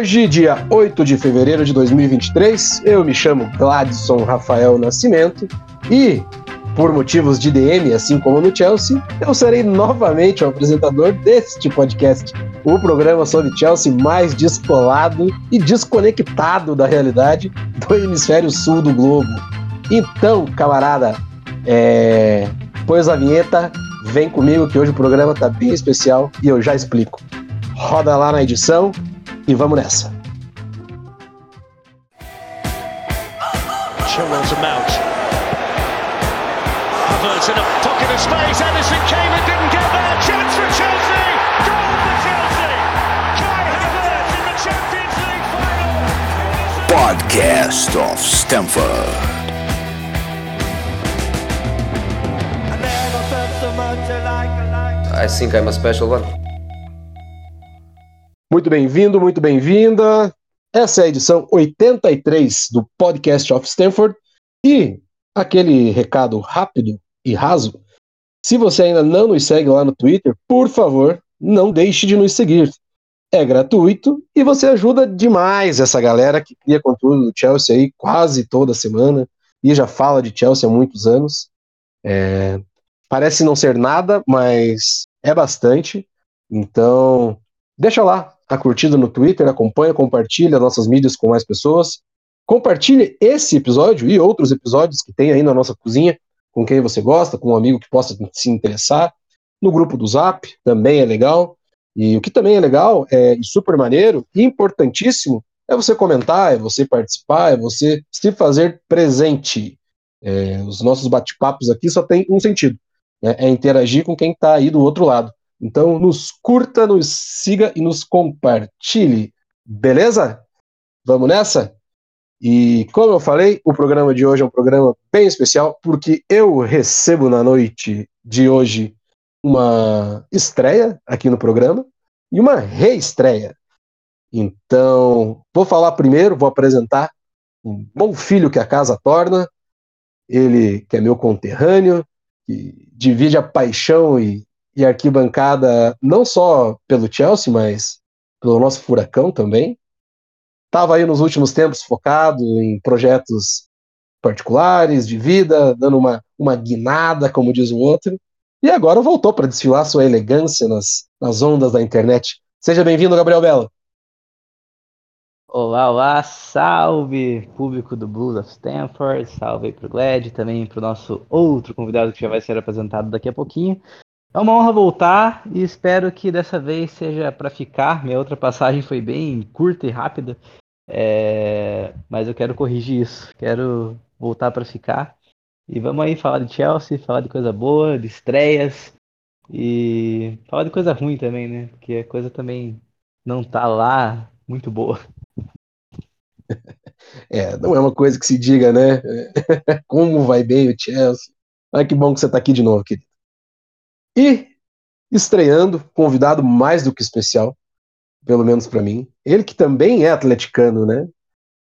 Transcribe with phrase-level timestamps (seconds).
[0.00, 5.46] Hoje, dia 8 de fevereiro de 2023, eu me chamo Gladson Rafael Nascimento
[5.90, 6.22] e,
[6.74, 12.32] por motivos de DM, assim como no Chelsea, eu serei novamente o apresentador deste podcast,
[12.64, 17.52] o programa sobre Chelsea mais descolado e desconectado da realidade
[17.86, 19.28] do hemisfério sul do globo.
[19.90, 21.14] Então, camarada,
[21.66, 22.48] é...
[22.86, 23.70] pois a vinheta,
[24.06, 27.20] vem comigo que hoje o programa tá bem especial e eu já explico.
[27.76, 28.92] Roda lá na edição
[29.50, 30.12] e vamos nessa.
[34.06, 34.90] Chilwell to Mount.
[37.08, 38.60] Havertz in a pocket of space.
[38.60, 40.14] Edison came and didn't get there.
[40.22, 41.26] Chance for Chelsea.
[41.66, 42.68] Goal for Chelsea.
[43.40, 45.98] Kai Havertz in the Champions League final.
[46.94, 49.16] Podcast of Stamford.
[55.12, 56.39] I think I'm a special one.
[58.52, 60.34] Muito bem-vindo, muito bem-vinda.
[60.72, 64.16] Essa é a edição 83 do Podcast of Stanford.
[64.66, 65.00] E
[65.32, 67.80] aquele recado rápido e raso.
[68.44, 72.32] Se você ainda não nos segue lá no Twitter, por favor, não deixe de nos
[72.32, 72.68] seguir.
[73.32, 78.48] É gratuito e você ajuda demais essa galera que cria conteúdo do Chelsea aí quase
[78.48, 79.28] toda semana
[79.62, 81.48] e já fala de Chelsea há muitos anos.
[82.04, 82.60] É,
[83.08, 86.04] parece não ser nada, mas é bastante.
[86.50, 87.38] Então,
[87.78, 92.00] deixa lá Tá curtindo no Twitter, acompanha, compartilha nossas mídias com mais pessoas.
[92.44, 96.18] Compartilhe esse episódio e outros episódios que tem aí na nossa cozinha
[96.50, 99.14] com quem você gosta, com um amigo que possa se interessar.
[99.62, 101.56] No grupo do Zap também é legal.
[101.94, 106.52] E o que também é legal é, e super maneiro e importantíssimo é você comentar,
[106.52, 109.78] é você participar, é você se fazer presente.
[110.20, 112.76] É, os nossos bate-papos aqui só tem um sentido:
[113.22, 113.36] né?
[113.38, 115.32] é interagir com quem está aí do outro lado.
[115.60, 119.34] Então, nos curta, nos siga e nos compartilhe.
[119.64, 120.42] Beleza?
[121.04, 121.76] Vamos nessa?
[122.40, 126.60] E como eu falei, o programa de hoje é um programa bem especial porque eu
[126.60, 128.96] recebo na noite de hoje
[129.42, 131.84] uma estreia aqui no programa
[132.32, 133.54] e uma reestreia.
[134.32, 137.10] Então, vou falar primeiro, vou apresentar
[137.62, 139.46] um bom filho que a casa torna,
[140.26, 142.06] ele que é meu conterrâneo,
[142.46, 148.00] que divide a paixão e e arquibancada não só pelo Chelsea, mas
[148.40, 149.78] pelo nosso furacão também.
[150.66, 153.68] Estava aí nos últimos tempos focado em projetos
[154.22, 158.18] particulares, de vida, dando uma, uma guinada, como diz o outro.
[158.62, 162.40] E agora voltou para desfilar sua elegância nas, nas ondas da internet.
[162.60, 163.72] Seja bem-vindo, Gabriel Belo.
[165.48, 170.82] Olá, olá, salve público do Blues of Stanford, salve para o Glad, também para o
[170.82, 173.80] nosso outro convidado que já vai ser apresentado daqui a pouquinho.
[174.32, 178.04] É uma honra voltar e espero que dessa vez seja para ficar.
[178.04, 180.36] Minha outra passagem foi bem curta e rápida,
[180.88, 181.92] é...
[182.08, 183.28] mas eu quero corrigir isso.
[183.36, 185.16] Quero voltar para ficar.
[185.68, 188.92] E vamos aí falar de Chelsea, falar de coisa boa, de estreias
[189.52, 191.66] e falar de coisa ruim também, né?
[191.66, 192.80] Porque a coisa também
[193.24, 195.00] não tá lá muito boa.
[197.30, 199.02] É, não é uma coisa que se diga, né?
[199.88, 201.32] Como vai bem o Chelsea.
[201.72, 203.09] Ai, que bom que você está aqui de novo, querido.
[204.20, 204.48] E
[205.10, 207.56] estreando, convidado mais do que especial,
[208.26, 211.08] pelo menos para mim, ele que também é atleticano, né?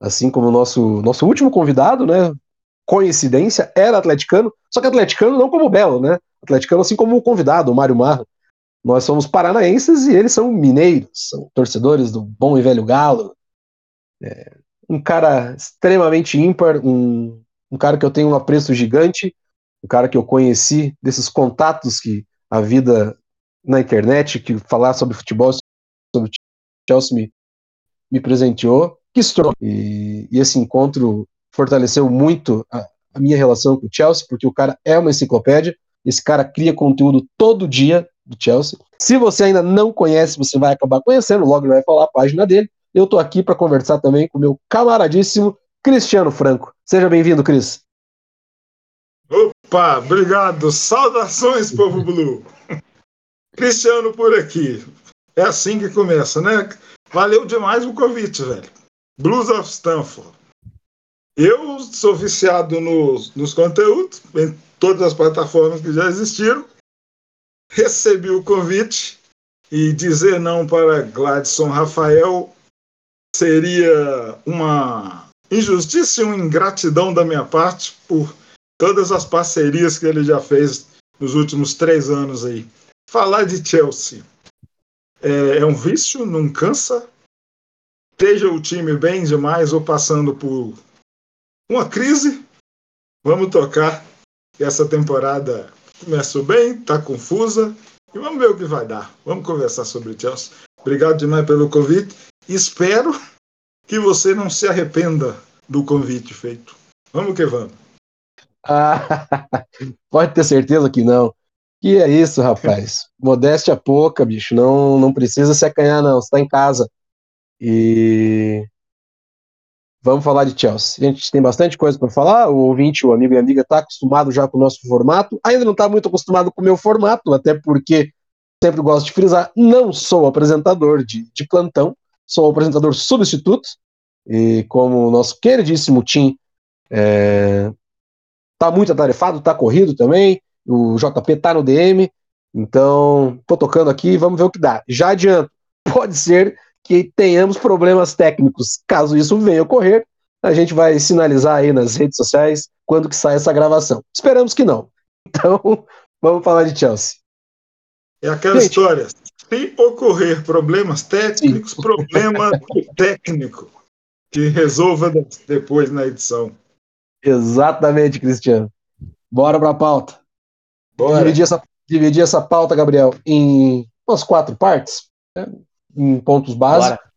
[0.00, 2.32] Assim como o nosso, nosso último convidado, né?
[2.84, 6.18] Coincidência, era atleticano, só que atleticano não como Belo, né?
[6.42, 8.26] Atleticano assim como o convidado, o Mário Marro.
[8.82, 13.36] Nós somos paranaenses e eles são mineiros, são torcedores do bom e velho Galo.
[14.20, 14.56] É,
[14.88, 19.32] um cara extremamente ímpar, um, um cara que eu tenho um apreço gigante,
[19.80, 23.16] um cara que eu conheci desses contatos que a vida
[23.64, 25.52] na internet, que falar sobre futebol,
[26.14, 26.30] sobre
[26.88, 27.32] Chelsea me,
[28.10, 29.52] me presenteou, que estourou.
[29.60, 34.52] E, e esse encontro fortaleceu muito a, a, minha relação com o Chelsea, porque o
[34.52, 38.78] cara é uma enciclopédia, esse cara cria conteúdo todo dia do Chelsea.
[38.98, 42.70] Se você ainda não conhece, você vai acabar conhecendo, logo vai falar a página dele.
[42.94, 46.72] Eu tô aqui para conversar também com meu camaradíssimo Cristiano Franco.
[46.84, 47.87] Seja bem-vindo, Cris.
[49.30, 50.72] Opa, obrigado.
[50.72, 52.44] Saudações, povo Blue.
[53.56, 54.84] Cristiano por aqui.
[55.36, 56.68] É assim que começa, né?
[57.12, 58.70] Valeu demais o convite, velho.
[59.20, 60.32] Blues of Stanford.
[61.36, 66.64] Eu sou viciado nos, nos conteúdos, em todas as plataformas que já existiram.
[67.70, 69.18] Recebi o convite
[69.70, 72.54] e dizer não para Gladson Rafael
[73.36, 78.34] seria uma injustiça e uma ingratidão da minha parte por
[78.78, 80.86] todas as parcerias que ele já fez
[81.18, 82.66] nos últimos três anos aí.
[83.10, 84.24] Falar de Chelsea
[85.20, 87.08] é, é um vício, não cansa.
[88.12, 90.74] esteja o time bem demais ou passando por
[91.70, 92.44] uma crise,
[93.24, 94.06] vamos tocar.
[94.58, 95.72] Essa temporada
[96.04, 97.76] começou bem, tá confusa
[98.12, 99.14] e vamos ver o que vai dar.
[99.24, 100.52] Vamos conversar sobre Chelsea.
[100.80, 102.16] Obrigado demais pelo convite.
[102.48, 103.12] Espero
[103.86, 106.74] que você não se arrependa do convite feito.
[107.12, 107.87] Vamos que vamos.
[108.68, 109.00] Ah,
[110.10, 111.34] pode ter certeza que não.
[111.80, 113.06] Que é isso, rapaz.
[113.18, 114.54] Modéstia pouca, bicho.
[114.54, 116.20] Não, não precisa se acanhar, não.
[116.20, 116.88] Você tá em casa.
[117.60, 118.66] E
[120.02, 121.08] vamos falar de Chelsea.
[121.08, 122.48] A gente tem bastante coisa para falar.
[122.50, 125.40] O ouvinte, o amigo e amiga, está acostumado já com o nosso formato.
[125.44, 128.10] Ainda não está muito acostumado com o meu formato, até porque
[128.62, 133.68] sempre gosto de frisar: não sou apresentador de, de plantão, sou apresentador substituto.
[134.26, 136.36] E como o nosso queridíssimo Tim
[136.90, 137.72] é,
[138.58, 140.40] tá muito atarefado, tá corrido também.
[140.66, 142.10] O JP tá no DM.
[142.54, 144.82] Então, tô tocando aqui, vamos ver o que dá.
[144.88, 145.50] Já adianto,
[145.84, 148.80] pode ser que tenhamos problemas técnicos.
[148.86, 150.06] Caso isso venha ocorrer,
[150.42, 154.02] a gente vai sinalizar aí nas redes sociais quando que sai essa gravação.
[154.14, 154.88] Esperamos que não.
[155.28, 155.84] Então,
[156.22, 157.16] vamos falar de Chelsea.
[158.22, 159.06] É aquela gente, história.
[159.06, 161.82] Se ocorrer problemas técnicos, sim.
[161.82, 162.50] problema
[162.96, 163.70] técnico
[164.32, 165.12] que resolva
[165.46, 166.50] depois na edição.
[167.22, 168.70] Exatamente, Cristiano.
[169.30, 170.18] Bora para a pauta.
[170.96, 171.18] Bora.
[171.18, 175.08] Dividir essa, dividir essa pauta, Gabriel, em umas quatro partes.
[175.36, 175.46] Né?
[175.98, 176.96] em pontos básicos.
[176.96, 177.08] Bora.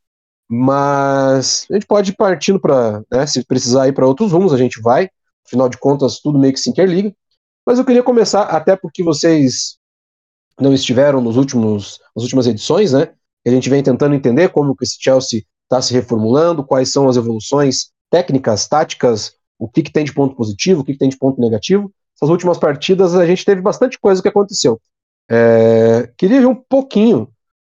[0.49, 4.57] Mas a gente pode ir partindo para, né, se precisar ir para outros rumos, a
[4.57, 5.09] gente vai.
[5.45, 7.13] Afinal de contas, tudo meio que se interliga.
[7.65, 9.77] Mas eu queria começar, até porque vocês
[10.59, 13.13] não estiveram nos últimos, nas últimas edições, né?
[13.45, 17.15] A gente vem tentando entender como que esse Chelsea está se reformulando, quais são as
[17.15, 21.17] evoluções técnicas, táticas, o que, que tem de ponto positivo, o que, que tem de
[21.17, 21.93] ponto negativo.
[22.15, 24.81] Essas últimas partidas a gente teve bastante coisa que aconteceu.
[25.29, 27.29] É, queria ver um pouquinho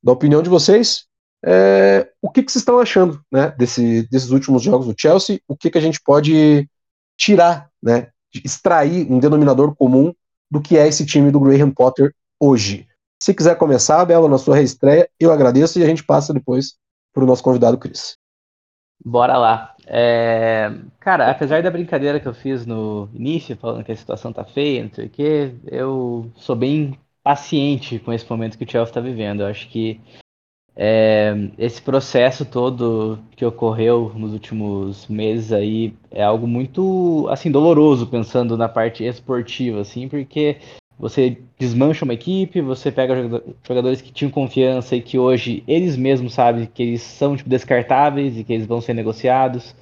[0.01, 1.06] da opinião de vocês.
[1.44, 5.42] É, o que, que vocês estão achando né, desse, desses últimos jogos do Chelsea?
[5.48, 6.69] O que, que a gente pode
[7.18, 8.10] tirar, né,
[8.45, 10.13] extrair um denominador comum
[10.51, 12.88] do que é esse time do Graham Potter hoje?
[13.19, 16.75] Se quiser começar, Bela, na sua reestreia, eu agradeço e a gente passa depois
[17.12, 18.18] para o nosso convidado Cris.
[19.04, 19.70] Bora lá.
[19.86, 20.72] É...
[21.00, 24.83] Cara, apesar da brincadeira que eu fiz no início, falando que a situação tá feia,
[24.83, 29.01] não sei o quê, eu sou bem paciente com esse momento que o Chelsea está
[29.01, 29.42] vivendo.
[29.42, 30.00] Eu acho que
[30.75, 38.07] é, esse processo todo que ocorreu nos últimos meses aí é algo muito assim doloroso
[38.07, 40.57] pensando na parte esportiva assim porque
[41.01, 43.15] você desmancha uma equipe você pega
[43.68, 48.38] jogadores que tinham confiança e que hoje eles mesmos sabem que eles são tipo, descartáveis
[48.38, 49.75] e que eles vão ser negociados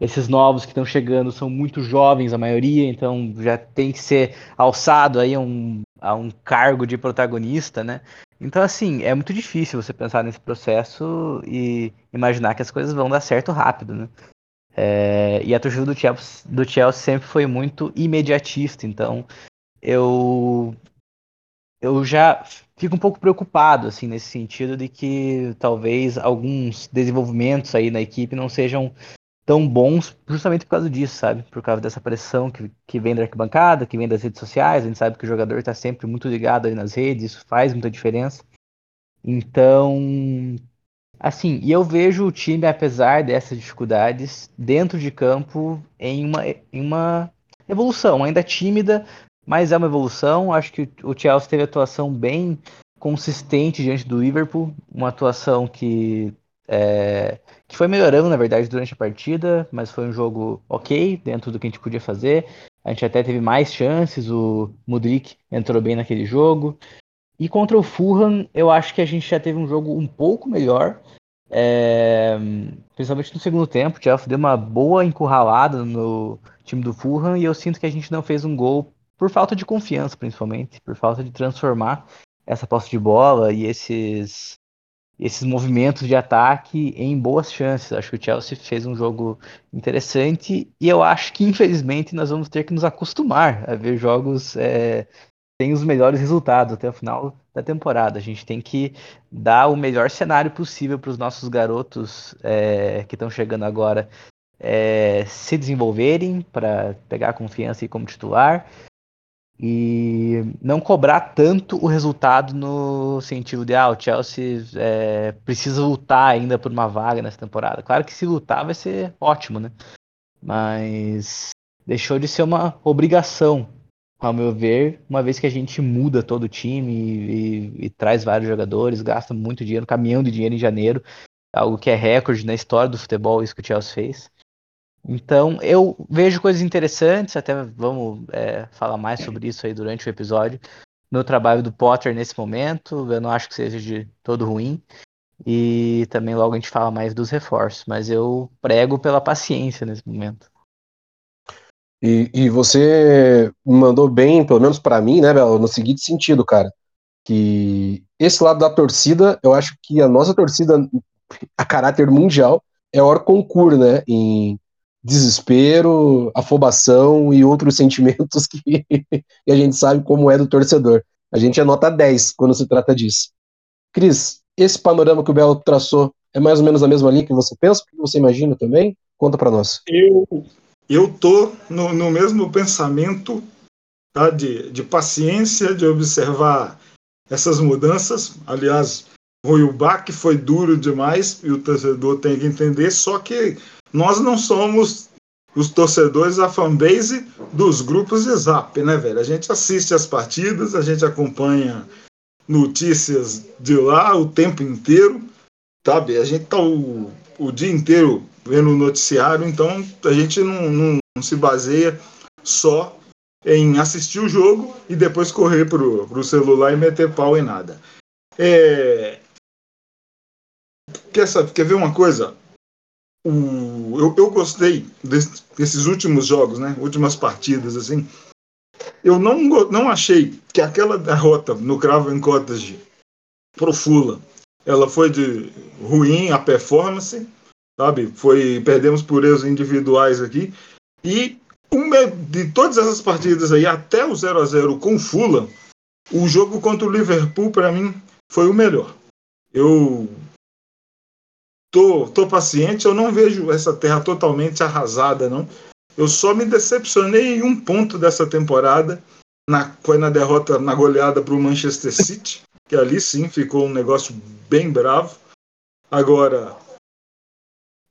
[0.00, 4.34] esses novos que estão chegando são muito jovens a maioria então já tem que ser
[4.56, 8.00] alçado aí um a um cargo de protagonista, né?
[8.40, 13.10] Então, assim, é muito difícil você pensar nesse processo e imaginar que as coisas vão
[13.10, 14.08] dar certo rápido, né?
[14.74, 19.26] É, e a torcida do Chelsea, do Chelsea sempre foi muito imediatista, então
[19.82, 20.74] eu
[21.80, 22.44] eu já
[22.76, 28.36] fico um pouco preocupado assim nesse sentido de que talvez alguns desenvolvimentos aí na equipe
[28.36, 28.94] não sejam
[29.50, 31.42] tão bons justamente por causa disso, sabe?
[31.50, 34.84] Por causa dessa pressão que, que vem da arquibancada, que vem das redes sociais.
[34.84, 37.72] A gente sabe que o jogador está sempre muito ligado ali nas redes, isso faz
[37.72, 38.44] muita diferença.
[39.24, 39.98] Então,
[41.18, 46.80] assim, e eu vejo o time, apesar dessas dificuldades, dentro de campo, em uma, em
[46.80, 47.28] uma
[47.68, 49.04] evolução, ainda tímida,
[49.46, 50.52] mas é uma evolução.
[50.52, 52.58] Acho que o Chelsea teve atuação bem
[52.98, 56.34] consistente diante do Liverpool, uma atuação que
[56.72, 61.50] é, que foi melhorando, na verdade, durante a partida, mas foi um jogo ok, dentro
[61.50, 62.46] do que a gente podia fazer.
[62.84, 66.78] A gente até teve mais chances, o Mudrik entrou bem naquele jogo.
[67.38, 70.48] E contra o Fulham, eu acho que a gente já teve um jogo um pouco
[70.48, 71.00] melhor,
[71.50, 72.38] é,
[72.94, 73.98] principalmente no segundo tempo.
[73.98, 77.90] O Chelsea deu uma boa encurralada no time do Fulham e eu sinto que a
[77.90, 82.06] gente não fez um gol por falta de confiança, principalmente, por falta de transformar
[82.46, 84.58] essa posse de bola e esses
[85.18, 87.92] esses movimentos de ataque em boas chances.
[87.92, 89.38] Acho que o Chelsea fez um jogo
[89.70, 94.56] interessante e eu acho que, infelizmente, nós vamos ter que nos acostumar a ver jogos
[94.56, 95.06] é,
[95.60, 98.18] sem os melhores resultados até o final da temporada.
[98.18, 98.94] A gente tem que
[99.30, 104.08] dar o melhor cenário possível para os nossos garotos é, que estão chegando agora
[104.58, 108.66] é, se desenvolverem, para pegar confiança e como titular
[109.62, 116.30] e não cobrar tanto o resultado no sentido de ah, o Chelsea é, precisa lutar
[116.30, 117.82] ainda por uma vaga nessa temporada.
[117.82, 119.70] Claro que se lutar vai ser ótimo, né?
[120.42, 121.50] Mas
[121.86, 123.68] deixou de ser uma obrigação,
[124.18, 127.90] ao meu ver, uma vez que a gente muda todo o time e, e, e
[127.90, 131.02] traz vários jogadores, gasta muito dinheiro, caminhão de dinheiro em janeiro.
[131.54, 134.30] algo que é recorde na história do futebol, isso que o Chelsea fez.
[135.08, 140.10] Então, eu vejo coisas interessantes, até vamos é, falar mais sobre isso aí durante o
[140.10, 140.60] episódio.
[141.10, 144.80] Meu trabalho do Potter nesse momento, eu não acho que seja de todo ruim.
[145.46, 150.06] E também logo a gente fala mais dos reforços, mas eu prego pela paciência nesse
[150.06, 150.50] momento.
[152.02, 156.70] E, e você mandou bem, pelo menos para mim, né, Belo, no seguinte sentido, cara.
[157.24, 160.88] Que esse lado da torcida, eu acho que a nossa torcida,
[161.56, 164.02] a caráter mundial, é hora concurso, né?
[164.06, 164.58] Em
[165.02, 171.02] desespero, afobação e outros sentimentos que, que a gente sabe como é do torcedor.
[171.32, 173.30] A gente é nota 10 quando se trata disso.
[173.92, 177.32] Cris, esse panorama que o Belo traçou é mais ou menos a mesma linha que
[177.32, 177.82] você pensa?
[177.88, 178.96] Que você imagina também?
[179.16, 179.80] Conta para nós.
[179.86, 180.26] Eu,
[180.88, 183.42] eu tô no, no mesmo pensamento
[184.12, 186.80] tá, de, de paciência, de observar
[187.28, 188.36] essas mudanças.
[188.46, 189.06] Aliás,
[189.44, 193.56] o baque foi duro demais e o torcedor tem que entender, só que
[193.92, 195.08] nós não somos
[195.54, 199.18] os torcedores, a fanbase dos grupos de zap, né, velho?
[199.18, 201.86] A gente assiste as partidas, a gente acompanha
[202.46, 205.22] notícias de lá o tempo inteiro,
[205.86, 206.16] sabe?
[206.16, 210.98] A gente tá o, o dia inteiro vendo o noticiário, então a gente não, não,
[211.16, 212.00] não, se baseia
[212.42, 212.98] só
[213.44, 217.80] em assistir o jogo e depois correr pro, pro celular e meter pau em nada.
[218.38, 219.20] É...
[221.12, 222.36] Quer, saber, quer ver uma coisa?
[223.24, 226.74] O, eu, eu gostei desse, desses últimos jogos, né?
[226.78, 228.08] Últimas partidas, assim.
[229.04, 229.38] Eu não,
[229.70, 232.80] não achei que aquela derrota no Cravo em Cottage
[233.56, 234.20] pro Fula,
[234.64, 237.26] ela foi de ruim a performance,
[237.78, 238.06] sabe?
[238.06, 240.52] Foi perdemos por erros individuais aqui
[241.04, 241.38] e
[242.28, 245.48] de todas essas partidas aí até o 0 a 0 com Fula,
[246.12, 247.94] o jogo contra o Liverpool para mim
[248.30, 248.94] foi o melhor.
[249.52, 250.08] Eu
[251.70, 255.48] tô, tô paciente, eu não vejo essa terra totalmente arrasada, não.
[255.96, 259.02] Eu só me decepcionei em um ponto dessa temporada,
[259.48, 263.72] na, foi na derrota, na goleada para o Manchester City, que ali sim ficou um
[263.72, 264.14] negócio
[264.48, 265.18] bem bravo.
[265.90, 266.56] Agora,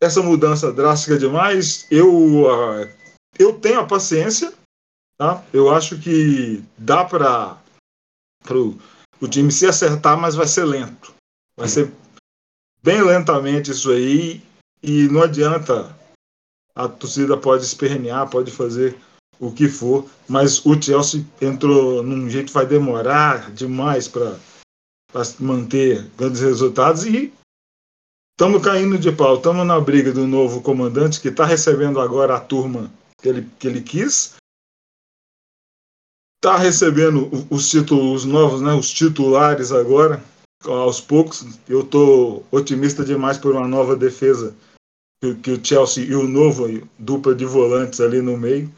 [0.01, 2.09] essa mudança drástica demais, eu,
[2.43, 2.89] uh,
[3.38, 4.53] eu tenho a paciência,
[5.17, 5.43] tá?
[5.51, 7.57] Eu acho que dá para
[9.21, 11.13] o time se acertar, mas vai ser lento.
[11.57, 11.91] Vai ser
[12.81, 14.41] bem lentamente isso aí
[14.81, 15.95] e não adianta.
[16.75, 18.98] A torcida pode espernear, pode fazer
[19.39, 24.38] o que for, mas o Chelsea entrou num jeito que vai demorar demais para
[25.39, 27.33] manter grandes resultados e
[28.31, 32.39] estamos caindo de pau, estamos na briga do novo comandante que está recebendo agora a
[32.39, 34.36] turma que ele, que ele quis,
[36.38, 40.24] está recebendo os títulos novos, né, os titulares agora,
[40.66, 41.46] aos poucos.
[41.68, 44.56] Eu estou otimista demais por uma nova defesa
[45.22, 46.66] que, que, o Chelsea e o novo
[46.98, 48.72] dupla de volantes ali no meio.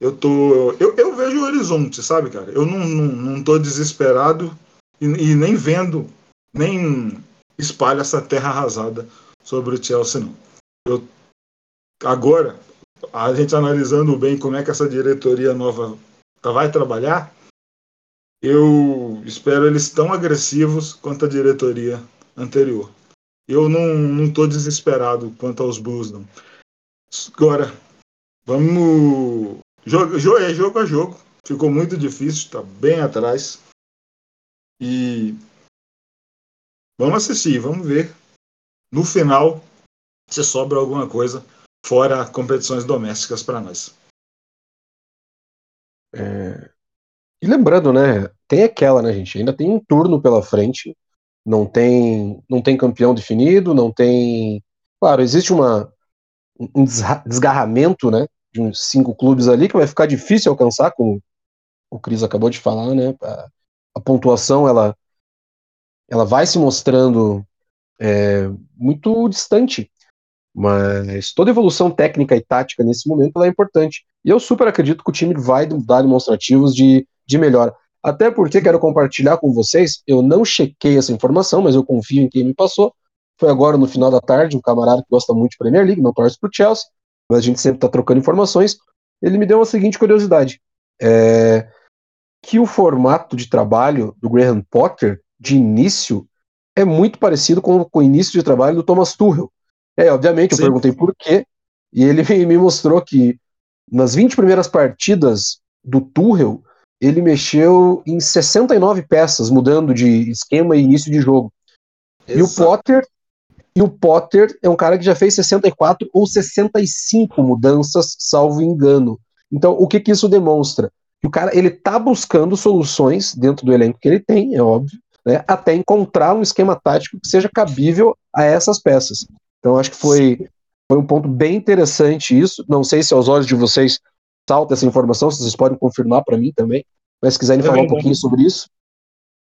[0.00, 2.50] Eu tô, eu, eu vejo o horizonte, sabe, cara?
[2.52, 4.56] Eu não, não, não tô desesperado
[5.00, 6.08] e, e nem vendo,
[6.54, 7.22] nem
[7.58, 9.06] espalho essa terra arrasada
[9.44, 10.34] sobre o Chelsea, não.
[10.86, 11.06] Eu,
[12.02, 12.58] agora,
[13.12, 15.98] a gente analisando bem como é que essa diretoria nova
[16.42, 17.34] vai trabalhar,
[18.42, 22.02] eu espero eles tão agressivos quanto a diretoria
[22.36, 22.90] anterior.
[23.46, 26.26] Eu não estou desesperado quanto aos Blues, não.
[27.34, 27.66] Agora,
[28.44, 29.58] vamos.
[29.84, 31.20] Jogo, é jogo a jogo.
[31.44, 33.58] Ficou muito difícil, está bem atrás.
[34.80, 35.34] E
[36.98, 38.14] vamos assistir, vamos ver.
[38.92, 39.62] No final,
[40.28, 41.44] se sobra alguma coisa
[41.84, 43.94] fora competições domésticas para nós.
[46.14, 46.69] É...
[47.42, 48.28] E lembrando, né?
[48.48, 49.38] Tem aquela, né, gente?
[49.38, 50.96] Ainda tem um turno pela frente.
[51.44, 54.62] Não tem, não tem campeão definido, não tem.
[55.00, 55.92] Claro, existe uma,
[56.74, 56.84] um
[57.26, 58.26] desgarramento, né?
[58.52, 61.22] De uns cinco clubes ali que vai ficar difícil alcançar, como
[61.90, 63.14] o Cris acabou de falar, né?
[63.22, 63.48] A,
[63.96, 64.96] a pontuação ela,
[66.08, 67.44] ela vai se mostrando
[67.98, 69.90] é, muito distante
[70.54, 74.04] mas toda evolução técnica e tática nesse momento é importante.
[74.24, 77.74] E eu super acredito que o time vai dar demonstrativos de, de melhora.
[78.02, 82.28] Até porque quero compartilhar com vocês, eu não chequei essa informação, mas eu confio em
[82.28, 82.92] quem me passou.
[83.38, 86.12] Foi agora no final da tarde, um camarada que gosta muito de Premier League, não
[86.12, 86.84] torce para o Chelsea,
[87.28, 88.76] mas a gente sempre está trocando informações.
[89.22, 90.60] Ele me deu a seguinte curiosidade:
[91.00, 91.68] é,
[92.42, 96.26] que o formato de trabalho do Graham Potter, de início,
[96.76, 99.50] é muito parecido com, com o início de trabalho do Thomas Tuchel.
[99.96, 100.62] É, obviamente, Sim.
[100.62, 101.46] eu perguntei por quê,
[101.92, 103.38] e ele me mostrou que
[103.90, 106.62] nas 20 primeiras partidas do Tuchel,
[107.00, 111.52] ele mexeu em 69 peças, mudando de esquema e início de jogo.
[112.28, 112.38] Exato.
[112.38, 113.06] E o Potter,
[113.74, 119.18] E o Potter é um cara que já fez 64 ou 65 mudanças, salvo engano.
[119.50, 120.92] Então, o que, que isso demonstra?
[121.20, 124.98] Que o cara ele tá buscando soluções dentro do elenco que ele tem, é óbvio,
[125.24, 129.26] né, até encontrar um esquema tático que seja cabível a essas peças.
[129.58, 130.48] Então, acho que foi,
[130.90, 132.64] foi um ponto bem interessante isso.
[132.68, 134.00] Não sei se aos olhos de vocês
[134.50, 136.84] salta essa informação, vocês podem confirmar para mim também,
[137.22, 137.92] mas se quiserem é falar verdade.
[137.92, 138.68] um pouquinho sobre isso.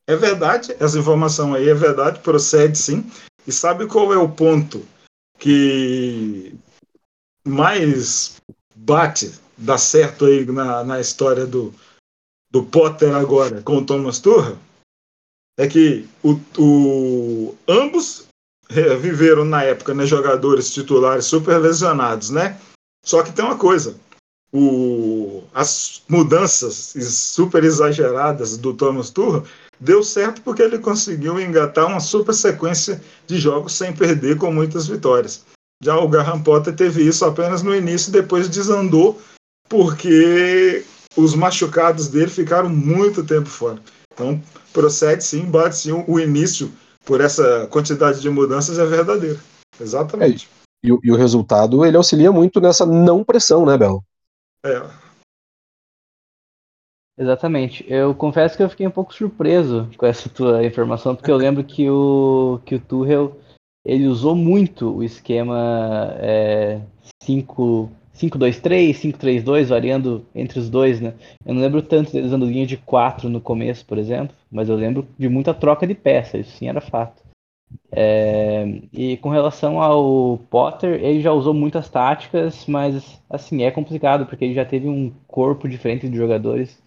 [0.07, 3.05] É verdade, essa informação aí é verdade, procede sim.
[3.45, 4.85] E sabe qual é o ponto
[5.37, 6.55] que
[7.45, 8.37] mais
[8.73, 11.73] bate, dá certo aí na, na história do,
[12.49, 14.57] do Potter agora com o Thomas Turra?
[15.57, 18.25] É que o, o, ambos
[19.01, 22.57] viveram na época né, jogadores titulares super lesionados, né?
[23.05, 23.99] Só que tem uma coisa:
[24.53, 29.43] o, as mudanças super exageradas do Thomas Tuchel
[29.79, 34.87] deu certo porque ele conseguiu engatar uma super sequência de jogos sem perder com muitas
[34.87, 35.43] vitórias.
[35.83, 39.19] Já o Graham Potter teve isso apenas no início depois desandou
[39.67, 40.85] porque
[41.17, 43.79] os machucados dele ficaram muito tempo fora.
[44.13, 44.39] Então
[44.71, 46.71] procede sim, bate sim o início
[47.03, 49.39] por essa quantidade de mudanças é verdadeiro.
[49.81, 50.47] Exatamente.
[50.83, 54.03] É, e, e, o resultado ele auxilia muito nessa não pressão, né, Belo?
[54.65, 55.03] É,
[57.17, 57.85] Exatamente.
[57.87, 61.63] Eu confesso que eu fiquei um pouco surpreso com essa tua informação, porque eu lembro
[61.63, 63.37] que o, que o Tuchel
[63.85, 66.81] ele usou muito o esquema é,
[67.21, 71.13] 5, 5-2-3, 5-3-2, variando entre os dois, né?
[71.45, 74.75] Eu não lembro tanto deles usando linha de 4 no começo, por exemplo, mas eu
[74.75, 77.22] lembro de muita troca de peças, isso sim era fato.
[77.91, 84.25] É, e com relação ao Potter, ele já usou muitas táticas, mas assim, é complicado,
[84.25, 86.81] porque ele já teve um corpo diferente de jogadores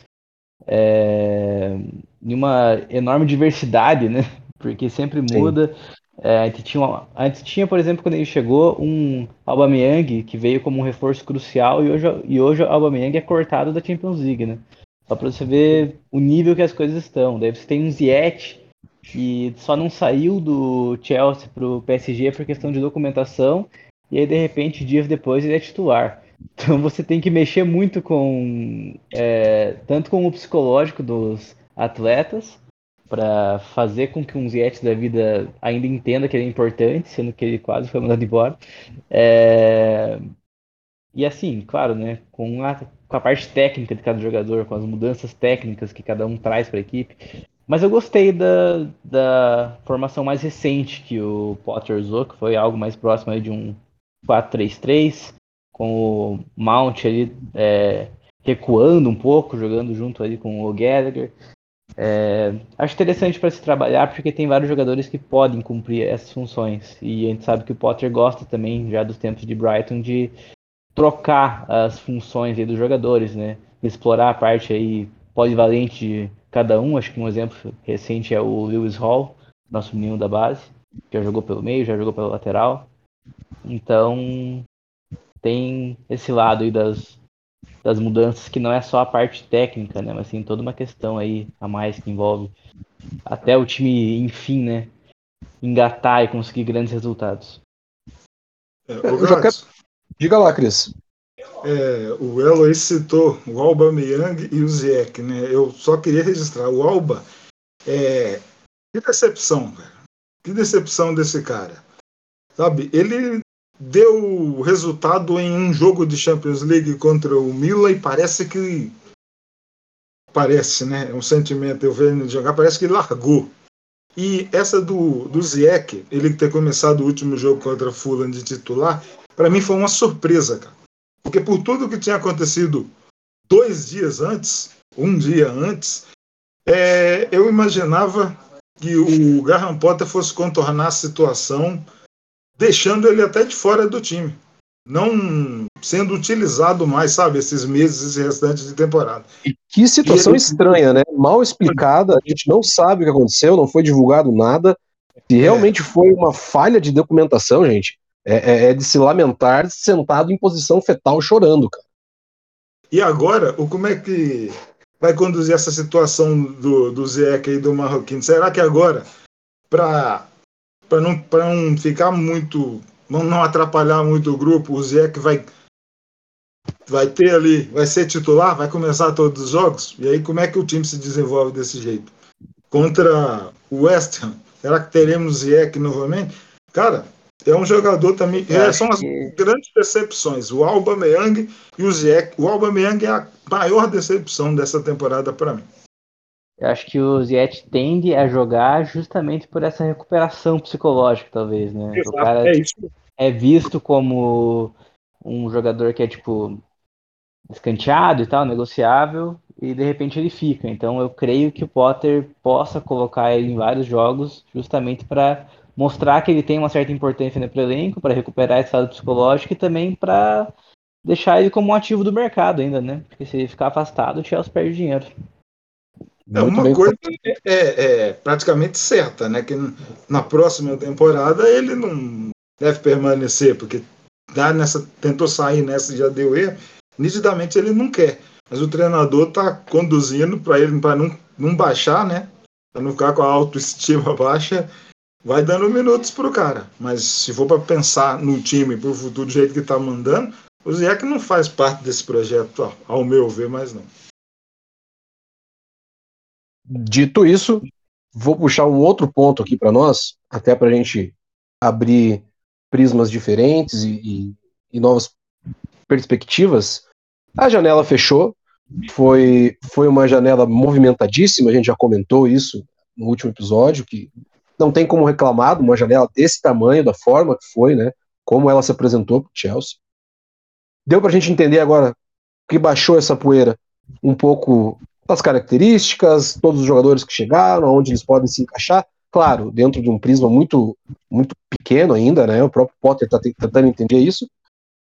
[0.66, 1.77] é,
[2.20, 4.20] de uma enorme diversidade, né?
[4.59, 5.75] Porque sempre muda.
[6.18, 10.62] É, tinha uma, a gente tinha, por exemplo, quando ele chegou, um Aubameyang que veio
[10.62, 14.46] como um reforço crucial e hoje, e hoje o Aubameyang é cortado da Champions League,
[14.46, 14.59] né?
[15.07, 17.38] Só para você ver o nível que as coisas estão.
[17.38, 18.65] Daí você tem um Ziyech
[19.07, 23.66] que só não saiu do Chelsea para o PSG por questão de documentação
[24.11, 26.23] e aí de repente dias depois ele é titular.
[26.53, 32.61] Então você tem que mexer muito com é, tanto com o psicológico dos atletas
[33.09, 37.33] para fazer com que um Ziyech da vida ainda entenda que ele é importante, sendo
[37.33, 38.59] que ele quase foi mandado embora.
[39.11, 40.19] É...
[41.14, 44.85] E assim, claro, né, com a, com a parte técnica de cada jogador, com as
[44.85, 47.16] mudanças técnicas que cada um traz para a equipe.
[47.66, 52.79] Mas eu gostei da, da formação mais recente que o Potter usou, que foi algo
[52.79, 53.74] mais próximo de um
[54.26, 55.35] 4-3-3
[55.72, 58.09] com o Mount ali é,
[58.42, 61.33] recuando um pouco, jogando junto ali com o Gallagher.
[61.96, 66.98] É, acho interessante para se trabalhar porque tem vários jogadores que podem cumprir essas funções
[67.00, 70.31] e a gente sabe que o Potter gosta também já dos tempos de Brighton de
[70.94, 73.57] trocar as funções dos jogadores, né?
[73.83, 76.97] Explorar a parte aí polivalente cada um.
[76.97, 79.37] Acho que um exemplo recente é o Lewis Hall,
[79.71, 80.62] nosso menino da base,
[81.11, 82.88] que já jogou pelo meio, já jogou pela lateral.
[83.62, 84.64] Então
[85.42, 87.19] tem esse lado aí das,
[87.85, 90.14] das mudanças que não é só a parte técnica, né?
[90.14, 92.51] Mas tem toda uma questão aí a mais que envolve
[93.23, 94.88] até o time, enfim, né?
[95.62, 97.61] Engatar e conseguir grandes resultados.
[98.88, 99.53] É, quero...
[100.19, 100.95] Diga lá, Cris.
[101.66, 105.52] É, o Eloy citou o Alba Meyang e o Ziek, né?
[105.52, 106.68] Eu só queria registrar.
[106.68, 107.24] O Alba,
[107.85, 108.40] é...
[108.94, 109.90] que decepção, velho.
[110.44, 111.85] Que decepção desse cara.
[112.55, 113.40] Sabe, ele
[113.81, 118.92] deu resultado em um jogo de Champions League contra o Milan e parece que
[120.33, 121.11] parece, né?
[121.11, 123.50] É um sentimento eu vendo jogar, parece que largou.
[124.16, 128.44] E essa do, do Ziyech, ele ter começado o último jogo contra o Fulham de
[128.44, 130.75] titular, para mim foi uma surpresa, cara.
[131.26, 132.88] Porque por tudo que tinha acontecido
[133.48, 136.06] dois dias antes, um dia antes,
[136.64, 138.38] é, eu imaginava
[138.80, 141.84] que o Graham Potter fosse contornar a situação
[142.56, 144.32] deixando ele até de fora do time.
[144.88, 149.24] Não sendo utilizado mais, sabe, esses meses restantes de temporada.
[149.44, 150.42] E que situação e ele...
[150.42, 151.02] estranha, né?
[151.12, 154.78] Mal explicada, a gente não sabe o que aconteceu, não foi divulgado nada.
[155.28, 155.84] Se realmente é.
[155.84, 160.82] foi uma falha de documentação, gente, é, é, é, de se lamentar sentado em posição
[160.82, 161.86] fetal chorando, cara.
[162.90, 164.52] E agora, o como é que
[165.00, 168.22] vai conduzir essa situação do, do Zeca e do Marroquino?
[168.22, 169.06] Será que agora,
[169.70, 170.26] para
[170.90, 175.44] não, não ficar muito, não, atrapalhar muito o grupo, o que vai
[176.88, 180.48] vai ter ali, vai ser titular, vai começar todos os jogos, e aí como é
[180.48, 182.12] que o time se desenvolve desse jeito?
[182.70, 186.36] Contra o West Ham, será que teremos Ziyech novamente?
[186.72, 187.06] Cara,
[187.44, 188.46] é um jogador também.
[188.49, 189.31] É, são as que...
[189.37, 190.51] grandes decepções.
[190.51, 192.33] O Alba Meyang e o Ziyech.
[192.38, 195.64] O Alba Meyang é a maior decepção dessa temporada para mim.
[196.59, 201.99] Eu acho que o Ziyech tende a jogar justamente por essa recuperação psicológica, talvez, né?
[201.99, 202.62] Exato, o cara é,
[203.18, 204.75] é visto como
[205.22, 206.59] um jogador que é tipo
[207.51, 210.68] escanteado e tal, negociável, e de repente ele fica.
[210.68, 216.22] Então eu creio que o Potter possa colocar ele em vários jogos justamente para mostrar
[216.22, 219.94] que ele tem uma certa importância no elenco, para recuperar esse estado psicológico e também
[219.94, 220.52] para
[221.04, 223.04] deixar ele como um ativo do mercado ainda, né?
[223.08, 225.06] Porque se ele ficar afastado, o Chelsea perde dinheiro.
[226.32, 226.96] É uma coisa
[227.44, 229.42] é, é, praticamente certa, né?
[229.42, 229.54] Que
[230.08, 233.82] na próxima temporada ele não deve permanecer, porque
[234.34, 236.56] dá nessa, tentou sair nessa e já deu erro.
[236.98, 238.18] Nitidamente ele não quer.
[238.50, 242.28] Mas o treinador está conduzindo para ele para não, não baixar, né?
[242.72, 244.68] Para não ficar com a autoestima baixa,
[245.26, 246.70] vai dando minutos pro cara.
[246.78, 250.32] Mas se for para pensar no time pro futuro do jeito que está mandando,
[250.64, 253.82] o Ziyech não faz parte desse projeto, ao meu ver, mais não.
[256.64, 257.60] Dito isso,
[258.14, 261.12] vou puxar um outro ponto aqui para nós, até para a gente
[261.60, 262.24] abrir
[262.70, 264.34] prismas diferentes e, e,
[264.74, 265.10] e novas
[265.88, 266.84] perspectivas.
[267.36, 268.36] A janela fechou,
[268.90, 272.64] foi, foi uma janela movimentadíssima, a gente já comentou isso
[272.96, 274.08] no último episódio, que
[274.59, 277.92] não tem como reclamar de uma janela desse tamanho, da forma que foi, né?
[278.25, 279.77] Como ela se apresentou para o Chelsea.
[280.87, 281.95] Deu para a gente entender agora
[282.49, 283.59] que baixou essa poeira
[284.03, 288.87] um pouco das características, todos os jogadores que chegaram, onde eles podem se encaixar.
[289.11, 290.77] Claro, dentro de um prisma muito,
[291.11, 292.42] muito pequeno ainda, né?
[292.42, 294.29] O próprio Potter está tentando entender isso.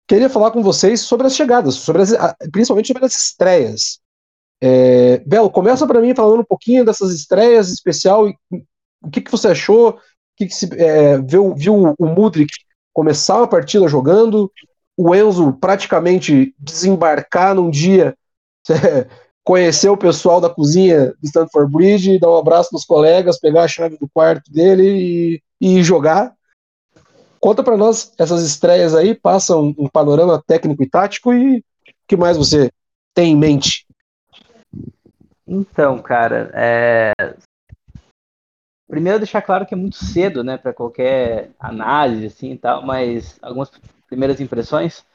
[0.08, 2.12] Queria falar com vocês sobre as chegadas, sobre as,
[2.52, 4.00] principalmente sobre as estreias.
[4.62, 8.36] É, Belo, começa para mim falando um pouquinho dessas estreias especial e
[9.02, 10.00] o que, que você achou?
[10.36, 12.54] Que, que se, é, viu, viu o Mudrik
[12.94, 14.52] começar a partida jogando,
[14.98, 18.16] o Enzo praticamente desembarcar num dia
[19.44, 23.68] conhecer o pessoal da cozinha do Stanford Bridge, dar um abraço nos colegas, pegar a
[23.68, 26.34] chave do quarto dele e, e jogar.
[27.40, 31.64] Conta para nós essas estreias aí, passa um, um, panorama técnico e tático e o
[32.08, 32.70] que mais você
[33.14, 33.88] tem em mente?
[35.48, 37.14] Então, cara, é...
[38.89, 43.38] primeiro deixar claro que é muito cedo, né, para qualquer análise assim e tal, mas
[43.41, 43.71] algumas
[44.08, 45.06] primeiras impressões.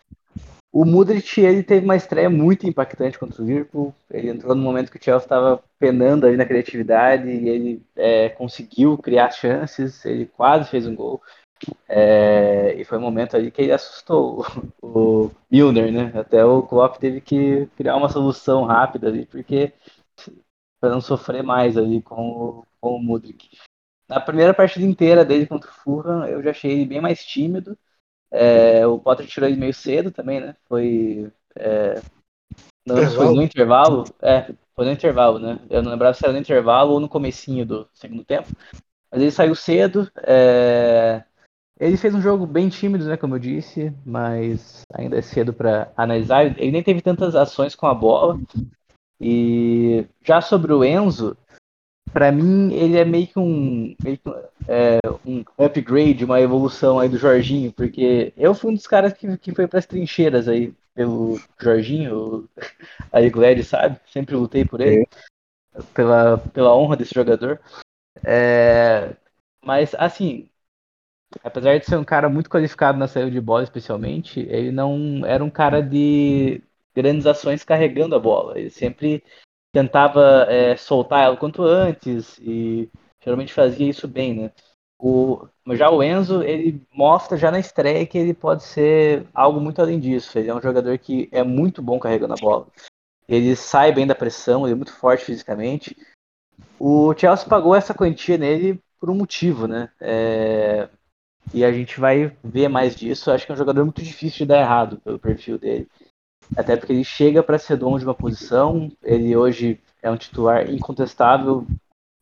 [0.73, 3.95] O Mudrit ele teve uma estreia muito impactante contra o Liverpool.
[4.11, 8.29] Ele entrou no momento que o Chelsea estava penando ali na criatividade e ele é,
[8.31, 10.05] conseguiu criar chances.
[10.05, 11.23] Ele quase fez um gol.
[11.89, 14.45] É, e foi um momento ali que ele assustou
[14.83, 16.13] o, o Milner, né?
[16.19, 19.73] Até o Klopp teve que criar uma solução rápida ali, porque
[20.81, 23.49] para não sofrer mais ali com o, com o Mudrik.
[24.07, 27.79] Na primeira partida inteira dele contra o Fulham, eu já achei ele bem mais tímido.
[28.31, 30.55] É, o Potter tirou ele meio cedo também, né?
[30.69, 31.33] Foi.
[31.57, 32.03] É,
[32.87, 34.05] não, foi no intervalo.
[34.21, 35.59] É, foi no intervalo, né?
[35.71, 38.49] Eu não lembrava se era no intervalo ou no comecinho do segundo tempo.
[39.11, 40.11] Mas ele saiu cedo.
[40.19, 41.25] É,
[41.81, 43.17] ele fez um jogo bem tímido, né?
[43.17, 46.45] Como eu disse, mas ainda é cedo para analisar.
[46.45, 48.39] Ele nem teve tantas ações com a bola.
[49.19, 51.35] E já sobre o Enzo,
[52.15, 54.31] para mim ele é meio que um, meio que,
[54.69, 59.37] é, um upgrade, uma evolução aí do Jorginho, porque eu fui um dos caras que,
[59.37, 62.49] que foi para as trincheiras aí pelo Jorginho,
[63.13, 65.09] aí Glad sabe, sempre lutei por ele,
[65.93, 67.61] pela, pela honra desse jogador.
[68.25, 69.17] É,
[69.65, 70.49] mas assim,
[71.43, 75.43] apesar de ser um cara muito qualificado na saída de bola, especialmente, ele não era
[75.43, 76.63] um cara de
[76.95, 78.57] grandes ações carregando a bola.
[78.57, 79.21] Ele sempre
[79.75, 82.89] tentava é, soltar ela quanto antes e
[83.21, 84.53] geralmente fazia isso bem, né?
[84.97, 89.83] O, já o Enzo, ele mostra já na estreia que ele pode ser algo muito
[89.83, 90.39] além disso.
[90.39, 92.69] Ele é um jogador que é muito bom carregando a bola.
[93.29, 95.97] Ele sai bem da pressão, ele é muito forte fisicamente.
[96.79, 99.91] O Chelsea pagou essa quantia nele por um motivo, né?
[100.01, 100.89] É...
[101.53, 103.31] E a gente vai ver mais disso.
[103.31, 105.89] Acho que é um jogador muito difícil de dar errado pelo perfil dele.
[106.57, 110.71] Até porque ele chega para ser dono de uma posição, ele hoje é um titular
[110.71, 111.67] incontestável,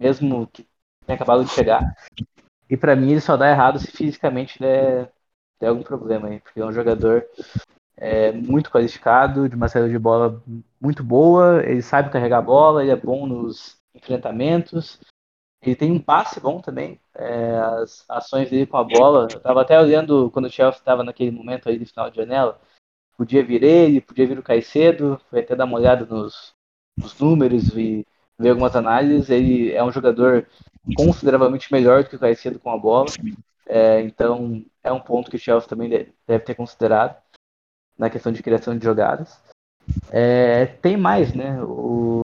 [0.01, 0.67] mesmo que
[1.07, 1.95] tenha acabado de chegar.
[2.69, 5.11] E para mim ele só dá errado se fisicamente der,
[5.61, 7.27] der algum problema aí, porque é um jogador
[7.97, 10.43] é, muito qualificado, de uma saída de bola
[10.81, 15.01] muito boa, ele sabe carregar a bola, ele é bom nos enfrentamentos,
[15.61, 19.29] ele tem um passe bom também, é, as ações dele com a bola.
[19.31, 22.61] Eu estava até olhando quando o Chelsea estava naquele momento aí de final de janela,
[23.17, 26.55] podia vir ele, podia vir o Caicedo, foi até dar uma olhada nos,
[26.97, 28.07] nos números e
[28.39, 29.31] ver algumas análises.
[29.31, 30.47] Ele é um jogador
[30.97, 33.07] consideravelmente melhor do que o Caicedo com a bola.
[33.67, 37.17] É, então, é um ponto que o Chelsea também deve ter considerado
[37.97, 39.41] na questão de criação de jogadas.
[40.11, 41.63] É, tem mais, né?
[41.63, 42.21] O,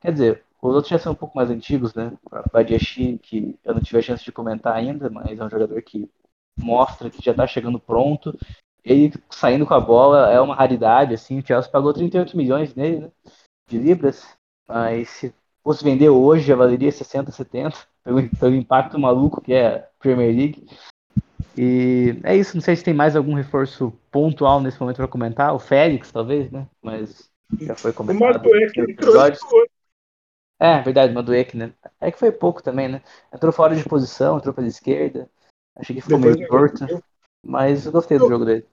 [0.00, 2.12] quer dizer, os outros já são um pouco mais antigos, né?
[2.24, 5.80] O Badiachim, que eu não tive a chance de comentar ainda, mas é um jogador
[5.82, 6.10] que
[6.58, 8.36] mostra que já está chegando pronto.
[8.86, 11.40] Ele saindo com a bola é uma raridade, assim.
[11.40, 13.10] O Chelsea pagou 38 milhões nele, né?
[13.68, 14.24] De libras.
[14.68, 17.76] Mas se fosse vender hoje, já valeria 60, 70.
[18.04, 20.66] Pelo, pelo impacto maluco que é a Premier League.
[21.58, 25.52] E é isso, não sei se tem mais algum reforço pontual nesse momento para comentar.
[25.52, 26.68] O Félix, talvez, né?
[26.80, 27.28] Mas
[27.60, 28.40] já foi comentado.
[30.60, 31.72] É, verdade, Madueck, né?
[32.00, 33.02] É que foi pouco também, né?
[33.34, 35.28] Entrou fora de posição, entrou pela esquerda.
[35.74, 37.02] Achei que ficou Depois meio torto.
[37.44, 38.66] Mas eu gostei do jogo dele.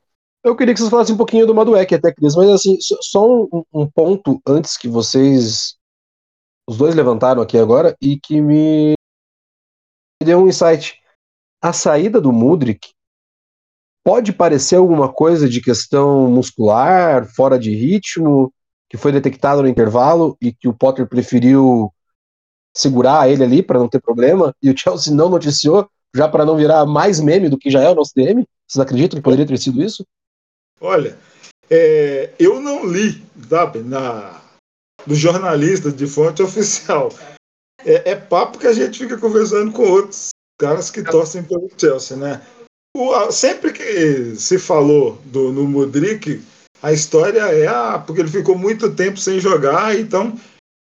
[0.43, 3.63] Eu queria que vocês falassem um pouquinho do Madueck até, Cris, mas assim, só um,
[3.73, 5.75] um, ponto antes que vocês
[6.67, 8.93] os dois levantaram aqui agora e que me
[10.21, 11.01] deu um insight
[11.61, 12.91] a saída do Mudrik
[14.03, 18.53] pode parecer alguma coisa de questão muscular, fora de ritmo,
[18.89, 21.89] que foi detectado no intervalo e que o Potter preferiu
[22.75, 26.57] segurar ele ali para não ter problema, e o Chelsea não noticiou, já para não
[26.57, 28.45] virar mais meme do que já é o nosso DM?
[28.67, 30.05] Vocês acreditam que poderia ter sido isso?
[30.83, 31.17] Olha,
[31.69, 34.41] é, eu não li, sabe, na,
[35.07, 37.09] do jornalista de fonte oficial.
[37.85, 42.17] É, é, papo que a gente fica conversando com outros caras que torcem pelo Chelsea,
[42.17, 42.45] né?
[42.95, 46.43] O, sempre que se falou do, no Modric,
[46.81, 50.37] a história é ah, porque ele ficou muito tempo sem jogar, então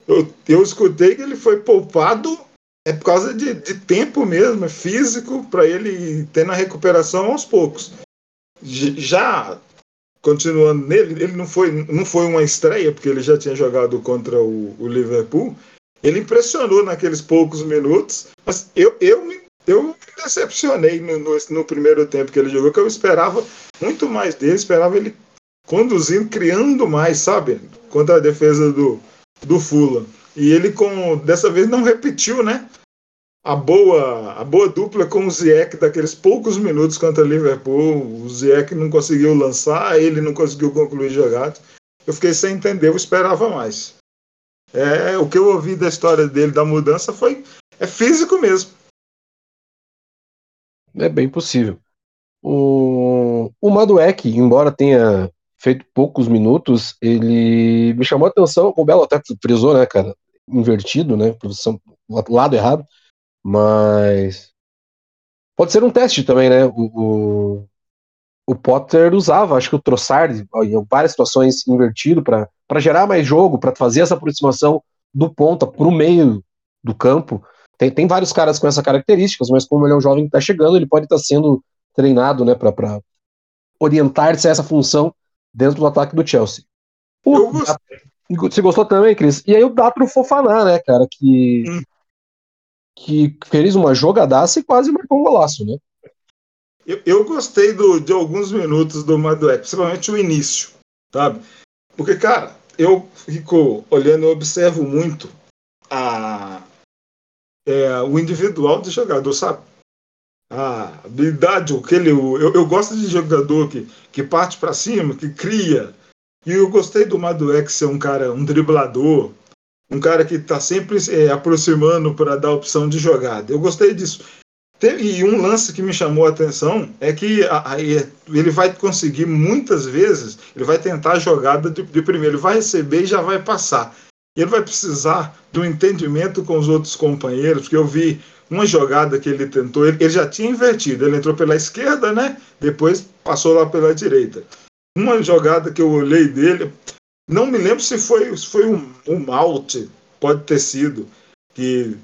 [0.07, 2.39] eu, eu escutei que ele foi poupado
[2.87, 7.45] é por causa de, de tempo mesmo, é físico, para ele ter na recuperação aos
[7.45, 7.93] poucos.
[8.63, 9.59] Já
[10.27, 14.37] continuando nele, ele não foi, não foi uma estreia, porque ele já tinha jogado contra
[14.41, 15.55] o, o Liverpool.
[16.03, 21.65] Ele impressionou naqueles poucos minutos, mas eu, eu me eu me decepcionei no, no, no,
[21.65, 23.45] primeiro tempo que ele jogou, que eu esperava
[23.81, 25.15] muito mais dele, esperava ele
[25.67, 27.61] conduzindo, criando mais, sabe?
[27.89, 29.01] Contra a defesa do,
[29.45, 30.05] do Fula.
[30.37, 32.69] E ele com dessa vez não repetiu, né?
[33.47, 38.25] A boa, a boa dupla com o Ziyech daqueles poucos minutos contra o Liverpool.
[38.25, 41.61] O Ziyech não conseguiu lançar, ele não conseguiu concluir jogado.
[42.05, 43.95] Eu fiquei sem entender, eu esperava mais.
[44.75, 47.45] É, o que eu ouvi da história dele, da mudança, foi
[47.79, 48.73] é físico mesmo.
[50.97, 51.79] É bem possível.
[52.43, 59.05] O, o Maduek, embora tenha feito poucos minutos, ele me chamou a atenção, o Belo
[59.05, 60.17] até frisou, né, cara,
[60.49, 61.81] invertido, né, posição,
[62.29, 62.85] lado errado,
[63.49, 64.51] mas
[65.55, 67.69] pode ser um teste também, né, o, o,
[68.45, 73.57] o Potter usava, acho que o Trossard, em várias situações invertido para gerar mais jogo,
[73.57, 74.83] para fazer essa aproximação
[75.15, 76.43] do ponta para o meio
[76.83, 77.41] do campo,
[77.79, 80.41] tem, tem vários caras com essas características, mas como ele é um jovem que está
[80.41, 81.63] chegando, ele pode estar tá sendo
[81.95, 83.01] treinado né, para
[83.79, 85.15] orientar-se a essa função
[85.55, 86.65] dentro do ataque do Chelsea.
[87.25, 87.53] O,
[88.29, 89.45] você gostou também, Cris?
[89.47, 91.81] E aí o Datro Fofaná, né, cara, que, hum.
[92.97, 95.77] Que fez uma jogadaça e quase marcou um golaço, né?
[96.87, 100.71] Eu, eu gostei do, de alguns minutos do Maduek, principalmente o início,
[101.13, 101.41] sabe?
[101.97, 105.29] Porque, cara, eu fico olhando, eu observo muito
[105.91, 106.63] a,
[107.67, 109.63] é, o individual do jogador, sabe?
[110.51, 115.17] A habilidade, o que ele, eu, eu gosto de jogador que, que parte para cima,
[115.17, 115.93] que cria.
[116.47, 119.33] E eu gostei do Maduex ser um cara, um driblador,
[119.91, 123.53] um cara que está sempre é, aproximando para dar opção de jogada.
[123.53, 124.25] Eu gostei disso.
[124.83, 129.25] E um lance que me chamou a atenção é que a, a, ele vai conseguir
[129.25, 133.23] muitas vezes, ele vai tentar a jogada de, de primeiro, ele vai receber e já
[133.23, 133.97] vai passar
[134.37, 138.21] ele vai precisar do entendimento com os outros companheiros, porque eu vi
[138.51, 142.37] uma jogada que ele tentou, ele, ele, já tinha invertido, ele entrou pela esquerda, né?
[142.61, 144.45] Depois passou lá pela direita.
[144.97, 146.71] Uma jogada que eu olhei dele,
[147.29, 149.89] não me lembro se foi, se foi um, um malte,
[150.21, 151.09] pode ter sido,
[151.55, 151.97] que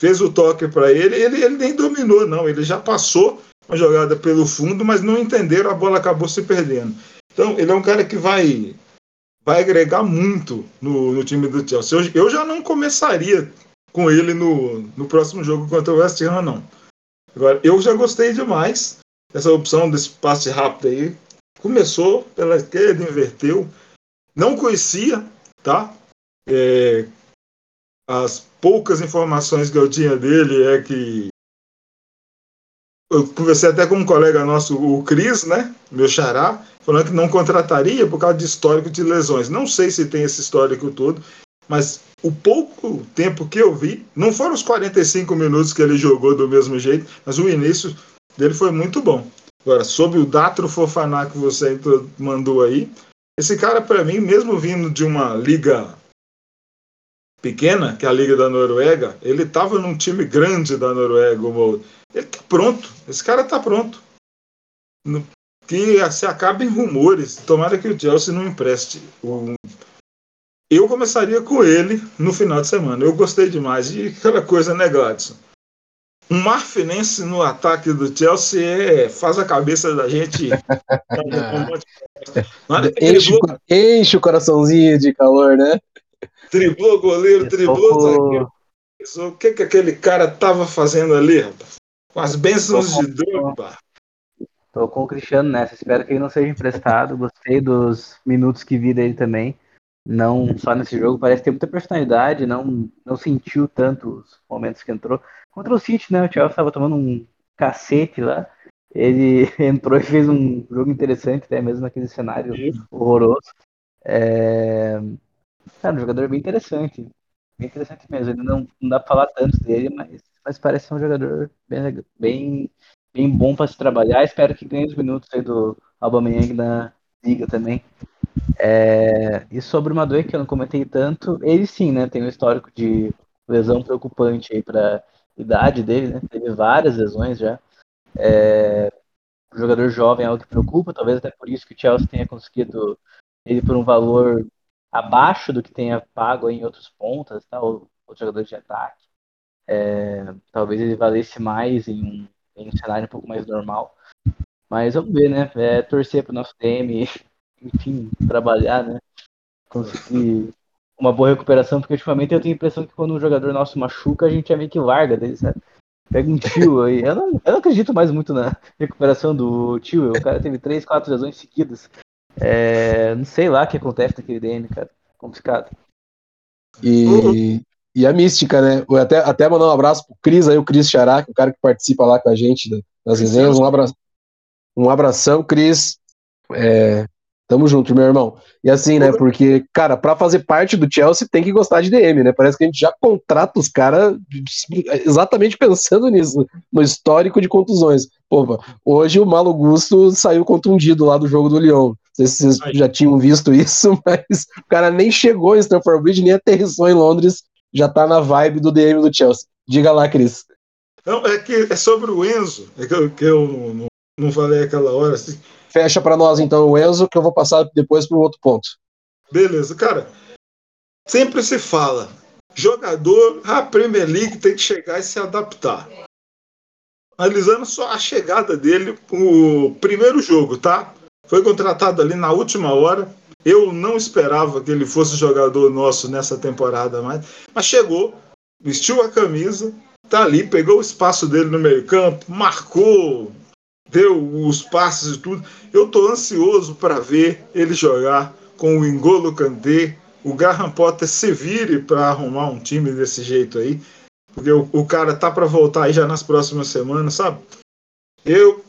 [0.00, 4.16] fez o toque para ele, ele, ele nem dominou, não, ele já passou uma jogada
[4.16, 6.94] pelo fundo, mas não entenderam, a bola acabou se perdendo.
[7.32, 8.74] Então, ele é um cara que vai
[9.44, 11.98] vai agregar muito no, no time do Chelsea.
[11.98, 13.50] Eu, eu, já não começaria
[13.92, 16.64] com ele no, no próximo jogo contra o West Ham, não.
[17.34, 18.98] Agora, eu já gostei demais
[19.32, 21.16] dessa opção desse passe rápido aí.
[21.60, 23.68] Começou pela esquerda, inverteu.
[24.34, 25.24] Não conhecia,
[25.62, 25.94] tá?
[26.48, 27.06] É,
[28.08, 31.28] as poucas informações que eu tinha dele é que
[33.12, 35.74] eu conversei até com um colega nosso, o Cris, né?
[35.90, 39.48] Meu xará, falando que não contrataria por causa de histórico de lesões.
[39.48, 41.22] Não sei se tem esse histórico todo,
[41.68, 46.36] mas o pouco tempo que eu vi, não foram os 45 minutos que ele jogou
[46.36, 47.96] do mesmo jeito, mas o início
[48.36, 49.26] dele foi muito bom.
[49.62, 51.78] Agora, sobre o Datro Fofaná que você
[52.18, 52.90] mandou aí,
[53.40, 55.96] esse cara, para mim, mesmo vindo de uma liga
[57.40, 61.42] pequena, que é a Liga da Noruega, ele estava num time grande da Noruega.
[62.14, 62.92] Ele tá pronto.
[63.08, 64.02] Esse cara tá pronto.
[65.66, 67.36] Que se acaba em rumores.
[67.36, 69.00] Tomara que o Chelsea não empreste.
[70.70, 73.02] Eu começaria com ele no final de semana.
[73.02, 73.90] Eu gostei demais.
[73.90, 75.34] E aquela coisa, né, Gladson?
[76.30, 80.50] Um marfinense no ataque do Chelsea é, faz a cabeça da gente.
[83.02, 83.36] enche,
[83.68, 85.76] enche, o coraçãozinho de calor, né?
[86.52, 88.48] Driblou o goleiro, o zagueiro.
[89.18, 91.76] O que, que aquele cara tava fazendo ali, rapaz?
[92.12, 93.76] Com as bênçãos de Drogba.
[94.72, 95.74] Tô com o Cristiano nessa.
[95.74, 97.16] Espero que ele não seja emprestado.
[97.16, 99.58] Gostei dos minutos que vi dele também.
[100.06, 102.46] Não só nesse jogo, parece ter muita personalidade.
[102.46, 105.20] Não, não sentiu tanto os momentos que entrou.
[105.50, 106.20] Contra o City, né?
[106.20, 108.48] O Chelsea estava tomando um cacete lá.
[108.94, 112.86] Ele entrou e fez um jogo interessante, até mesmo naquele cenário Isso.
[112.90, 113.52] horroroso.
[114.04, 115.00] É...
[115.82, 117.08] Cara, um jogador bem interessante.
[117.58, 118.32] Bem interessante mesmo.
[118.32, 122.04] Ele não, não dá pra falar tanto dele, mas, mas parece ser um jogador bem,
[122.18, 122.70] bem,
[123.12, 124.24] bem bom para se trabalhar.
[124.24, 126.92] Espero que ganhe os minutos aí do Aubameyang na
[127.24, 127.84] liga também.
[128.58, 129.46] É...
[129.50, 132.08] E sobre o Madueke, que eu não comentei tanto, ele sim, né?
[132.08, 133.12] Tem um histórico de
[133.48, 135.02] lesão preocupante aí para
[135.40, 136.20] idade dele, né?
[136.30, 137.58] Teve várias lesões já.
[138.16, 138.92] É,
[139.52, 142.26] o jogador jovem é algo que preocupa, talvez até por isso que o Chelsea tenha
[142.26, 142.98] conseguido
[143.44, 144.46] ele por um valor
[144.92, 147.60] abaixo do que tenha pago em outros pontas, tá?
[147.60, 149.04] Ou outros jogadores de ataque.
[149.66, 153.96] É, talvez ele valesse mais em um, em um cenário um pouco mais normal.
[154.68, 155.50] Mas vamos ver, né?
[155.56, 157.06] É, torcer para o nosso DM,
[157.62, 158.98] enfim, trabalhar, né?
[159.68, 160.52] Conseguir
[161.00, 164.26] uma boa recuperação, porque ultimamente eu tenho a impressão que quando um jogador nosso machuca,
[164.26, 165.58] a gente é meio que larga dele, sabe?
[166.10, 167.02] Pega um tio aí.
[167.02, 170.10] Eu não, eu não acredito mais muito na recuperação do tio.
[170.10, 171.88] O cara teve três, quatro lesões seguidas.
[172.38, 174.90] É, não sei lá o que acontece naquele DM, cara.
[175.16, 175.70] Complicado.
[176.82, 177.62] E,
[177.94, 178.84] e a mística, né?
[178.88, 181.58] Eu até, até mandar um abraço pro Cris aí, o Cris Xará, o cara que
[181.60, 182.68] participa lá com a gente
[183.04, 183.58] das resenhas.
[183.58, 183.86] Um, abra,
[184.76, 185.98] um abração, Cris.
[186.52, 187.06] É,
[187.50, 188.36] Tamo junto, meu irmão.
[188.62, 189.10] E assim, né?
[189.10, 192.32] Porque, cara, para fazer parte do Chelsea tem que gostar de DM, né?
[192.32, 194.16] Parece que a gente já contrata os caras
[195.04, 198.06] exatamente pensando nisso, no histórico de contusões.
[198.28, 201.88] Pô, hoje o Malo Gusto saiu contundido lá do jogo do Lyon.
[201.88, 206.04] Não sei se vocês já tinham visto isso, mas o cara nem chegou em Stamford
[206.04, 207.42] Bridge, nem aterrissou em Londres,
[207.74, 209.48] já tá na vibe do DM do Chelsea.
[209.68, 210.44] Diga lá, Cris.
[211.04, 213.86] Não, é que é sobre o Enzo, é que eu, que eu não,
[214.16, 215.36] não falei aquela hora, assim
[215.70, 218.68] Fecha para nós então o Enzo, que eu vou passar depois para o outro ponto.
[219.30, 220.08] Beleza, cara.
[221.08, 222.08] Sempre se fala,
[222.54, 225.88] jogador, a Premier League tem que chegar e se adaptar.
[227.16, 230.92] Analisando só a chegada dele, o primeiro jogo, tá?
[231.26, 233.12] Foi contratado ali na última hora.
[233.44, 238.14] Eu não esperava que ele fosse jogador nosso nessa temporada mais, mas chegou,
[238.60, 239.72] vestiu a camisa,
[240.08, 243.32] tá ali, pegou o espaço dele no meio-campo, marcou,
[243.90, 245.44] deu os passes e tudo.
[245.72, 249.96] Eu estou ansioso para ver ele jogar com o Engolo Kanté.
[250.22, 253.80] O Graham Potter se vire para arrumar um time desse jeito aí,
[254.34, 257.40] porque o, o cara tá para voltar aí já nas próximas semanas, sabe?
[258.24, 258.62] Eu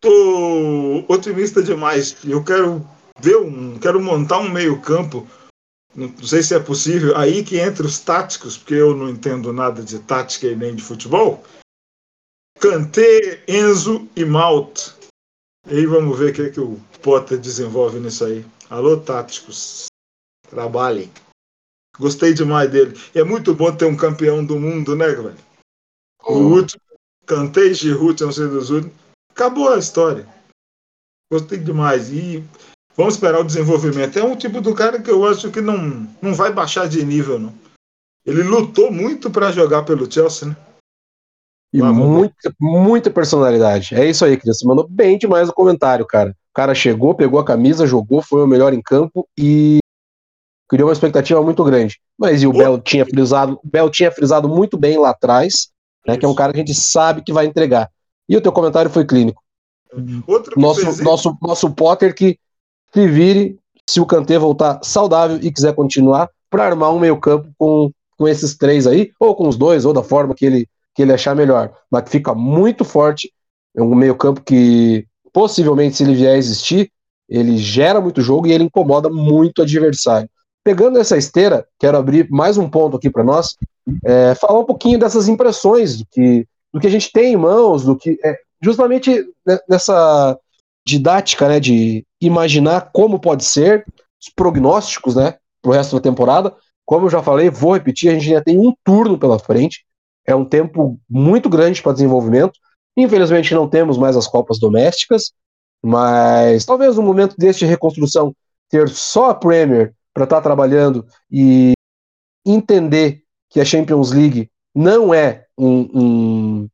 [0.00, 2.16] tô otimista demais.
[2.24, 2.86] Eu quero
[3.18, 5.26] ver um, quero montar um meio campo.
[5.94, 7.16] Não sei se é possível.
[7.16, 10.82] Aí que entra os táticos, porque eu não entendo nada de tática e nem de
[10.82, 11.42] futebol.
[12.58, 14.92] Kanté, Enzo e Malt.
[15.68, 18.44] E aí vamos ver o que, é que o Potter desenvolve nisso aí.
[18.70, 19.86] Alô, táticos.
[20.48, 21.10] Trabalhem.
[21.98, 22.98] Gostei demais dele.
[23.14, 25.36] E é muito bom ter um campeão do mundo, né, velho?
[26.24, 26.34] Oh.
[26.34, 26.82] O último,
[27.26, 28.96] Kanté e Giroud, não sei dos últimos.
[29.30, 30.26] Acabou a história.
[31.30, 32.10] Gostei demais.
[32.10, 32.42] E
[32.96, 34.18] vamos esperar o desenvolvimento.
[34.18, 37.38] É um tipo do cara que eu acho que não, não vai baixar de nível,
[37.38, 37.54] não.
[38.24, 40.56] Ele lutou muito para jogar pelo Chelsea, né?
[41.72, 43.94] E muita, muita personalidade.
[43.94, 44.58] É isso aí, Cris.
[44.58, 46.30] Você mandou bem demais o comentário, cara.
[46.30, 49.78] O cara chegou, pegou a camisa, jogou, foi o melhor em campo e
[50.68, 52.00] criou uma expectativa muito grande.
[52.18, 55.68] Mas e o Bel tinha frisado, o Bel tinha frisado muito bem lá atrás,
[56.06, 56.16] né?
[56.16, 57.90] Que é um cara que a gente sabe que vai entregar.
[58.28, 59.42] E o teu comentário foi clínico.
[60.26, 62.38] Outro nosso, nosso, nosso Potter que
[62.92, 63.58] se vire
[63.88, 68.26] se o Kanté voltar saudável e quiser continuar para armar um meio campo com, com
[68.26, 71.36] esses três aí, ou com os dois, ou da forma que ele que ele achar
[71.36, 73.30] melhor, mas que fica muito forte.
[73.76, 76.90] É um meio-campo que, possivelmente, se ele vier a existir,
[77.28, 80.28] ele gera muito jogo e ele incomoda muito o adversário.
[80.64, 83.56] Pegando essa esteira, quero abrir mais um ponto aqui para nós,
[84.04, 87.84] é, falar um pouquinho dessas impressões do que, do que a gente tem em mãos,
[87.84, 89.24] do que é, justamente
[89.68, 90.36] nessa
[90.84, 93.84] didática, né, de imaginar como pode ser,
[94.20, 96.54] os prognósticos, né, para o resto da temporada.
[96.86, 99.84] Como eu já falei, vou repetir, a gente ainda tem um turno pela frente.
[100.26, 102.58] É um tempo muito grande para desenvolvimento.
[102.96, 105.32] Infelizmente não temos mais as Copas domésticas,
[105.82, 108.34] mas talvez no momento deste de reconstrução
[108.68, 111.72] ter só a Premier para estar tá trabalhando e
[112.44, 116.68] entender que a Champions League não é um, um,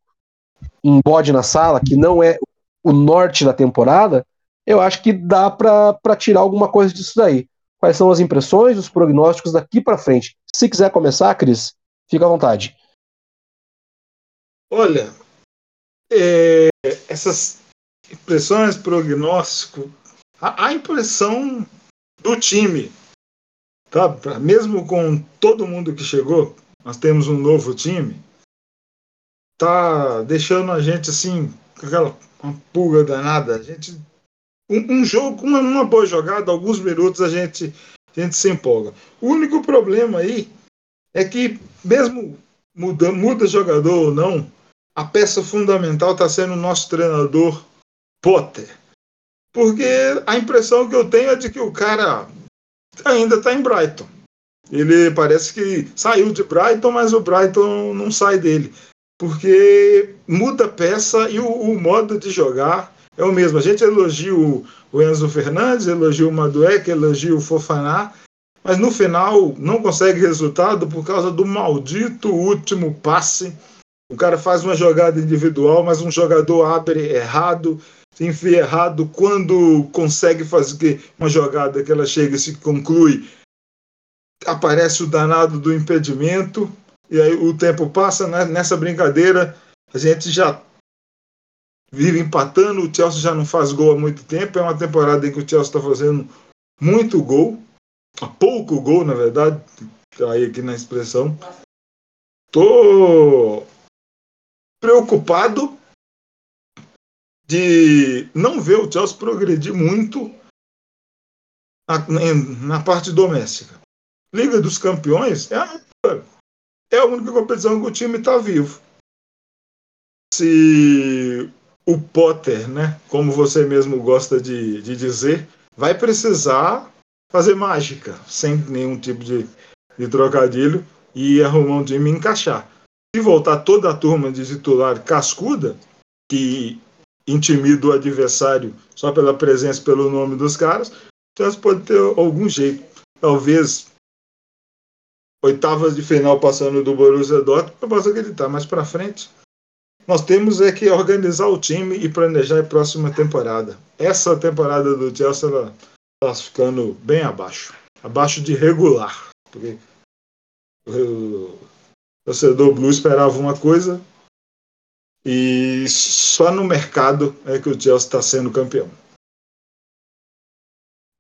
[0.82, 2.38] um bode na sala, que não é
[2.82, 4.26] o norte da temporada,
[4.66, 7.46] eu acho que dá para tirar alguma coisa disso daí.
[7.78, 10.36] Quais são as impressões, os prognósticos daqui para frente?
[10.55, 11.74] Se quiser começar, Cris,
[12.09, 12.76] fica à vontade.
[14.74, 15.12] Olha,
[16.10, 16.70] é,
[17.06, 17.60] essas
[18.10, 19.92] impressões, prognóstico,
[20.40, 21.66] a, a, impressão
[22.22, 22.90] do time,
[23.90, 24.08] tá?
[24.40, 28.18] Mesmo com todo mundo que chegou, nós temos um novo time,
[29.58, 33.56] tá deixando a gente assim, com aquela uma pulga danada.
[33.56, 34.00] A gente,
[34.70, 37.74] um, um jogo, uma, uma, boa jogada, alguns minutos a gente,
[38.16, 38.94] a gente se empolga.
[39.20, 40.50] O único problema aí
[41.12, 42.38] é que, mesmo
[42.74, 44.50] muda, muda jogador ou não,
[44.95, 47.62] a peça fundamental está sendo o nosso treinador
[48.22, 48.68] Potter.
[49.53, 49.84] Porque
[50.26, 52.28] a impressão que eu tenho é de que o cara
[53.05, 54.09] ainda está em Brighton.
[54.70, 58.72] Ele parece que saiu de Brighton, mas o Brighton não sai dele
[59.22, 63.57] porque muda a peça e o, o, modo de jogar é o mesmo.
[63.57, 68.12] A gente elogia o, Enzo Fernandes, elogia o Madueck, elogia o Fofaná,
[68.64, 73.57] mas no final não consegue resultado por causa do maldito último passe.
[74.12, 77.80] O cara faz uma jogada individual, mas um jogador abre errado,
[78.14, 79.08] se enfia errado.
[79.08, 83.26] Quando consegue fazer uma jogada que ela chega e se conclui,
[84.44, 86.70] aparece o danado do impedimento
[87.10, 88.44] e aí o tempo passa, né?
[88.44, 89.56] nessa brincadeira
[89.94, 90.60] a gente já
[91.90, 95.32] vive empatando, o Chelsea já não faz gol há muito tempo, é uma temporada em
[95.32, 96.28] que o Chelsea está fazendo
[96.78, 97.58] muito gol,
[98.38, 99.58] pouco gol na verdade,
[100.28, 101.34] aí aqui na expressão.
[102.50, 103.64] Tô
[104.82, 105.78] preocupado
[107.46, 110.28] de não ver o Chelsea progredir muito
[111.88, 111.98] na,
[112.60, 113.80] na parte doméstica.
[114.34, 115.56] Liga dos Campeões é
[116.90, 118.80] é a única competição que o time está vivo.
[120.34, 121.50] Se
[121.86, 126.92] o Potter, né, como você mesmo gosta de, de dizer, vai precisar
[127.30, 129.46] fazer mágica, sem nenhum tipo de,
[129.96, 132.70] de trocadilho, e arrumar um time encaixar.
[133.14, 135.76] Se voltar toda a turma de titular cascuda,
[136.30, 136.80] que
[137.26, 140.92] intimida o adversário só pela presença, pelo nome dos caras,
[141.32, 142.84] então pode ter algum jeito.
[143.20, 143.92] Talvez
[145.44, 149.30] oitavas de final passando do Borussia Dortmund, eu posso acreditar, mais para frente
[150.06, 153.78] nós temos é que organizar o time e planejar a próxima temporada.
[153.98, 155.48] Essa temporada do Chelsea
[156.22, 159.78] está ficando bem abaixo, abaixo de regular, porque
[160.86, 161.56] o
[162.24, 164.00] torcedor Blue esperava uma coisa
[165.24, 168.88] e só no mercado é que o Chelsea está sendo campeão.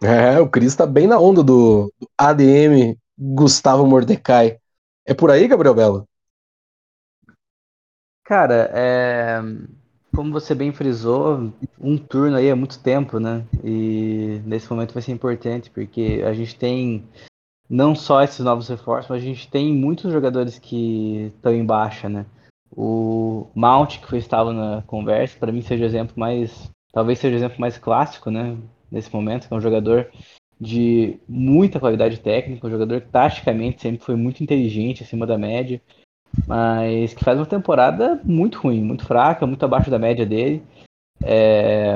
[0.02, 4.58] É, o Cris está bem na onda do, do ADM Gustavo Mordecai.
[5.06, 6.08] É por aí, Gabriel Belo?
[8.24, 9.40] Cara, é...
[10.14, 13.46] como você bem frisou, um turno aí é muito tempo, né?
[13.62, 17.08] E nesse momento vai ser importante, porque a gente tem
[17.72, 22.06] não só esses novos reforços, mas a gente tem muitos jogadores que estão em baixa,
[22.06, 22.26] né?
[22.70, 26.70] O Mount, que foi, estava na conversa, para mim seja o exemplo mais.
[26.92, 28.58] Talvez seja o exemplo mais clássico, né?
[28.90, 30.10] Nesse momento, que é um jogador
[30.60, 35.80] de muita qualidade técnica, um jogador que taticamente sempre foi muito inteligente, acima da média,
[36.46, 40.62] mas que faz uma temporada muito ruim, muito fraca, muito abaixo da média dele.
[41.24, 41.94] É,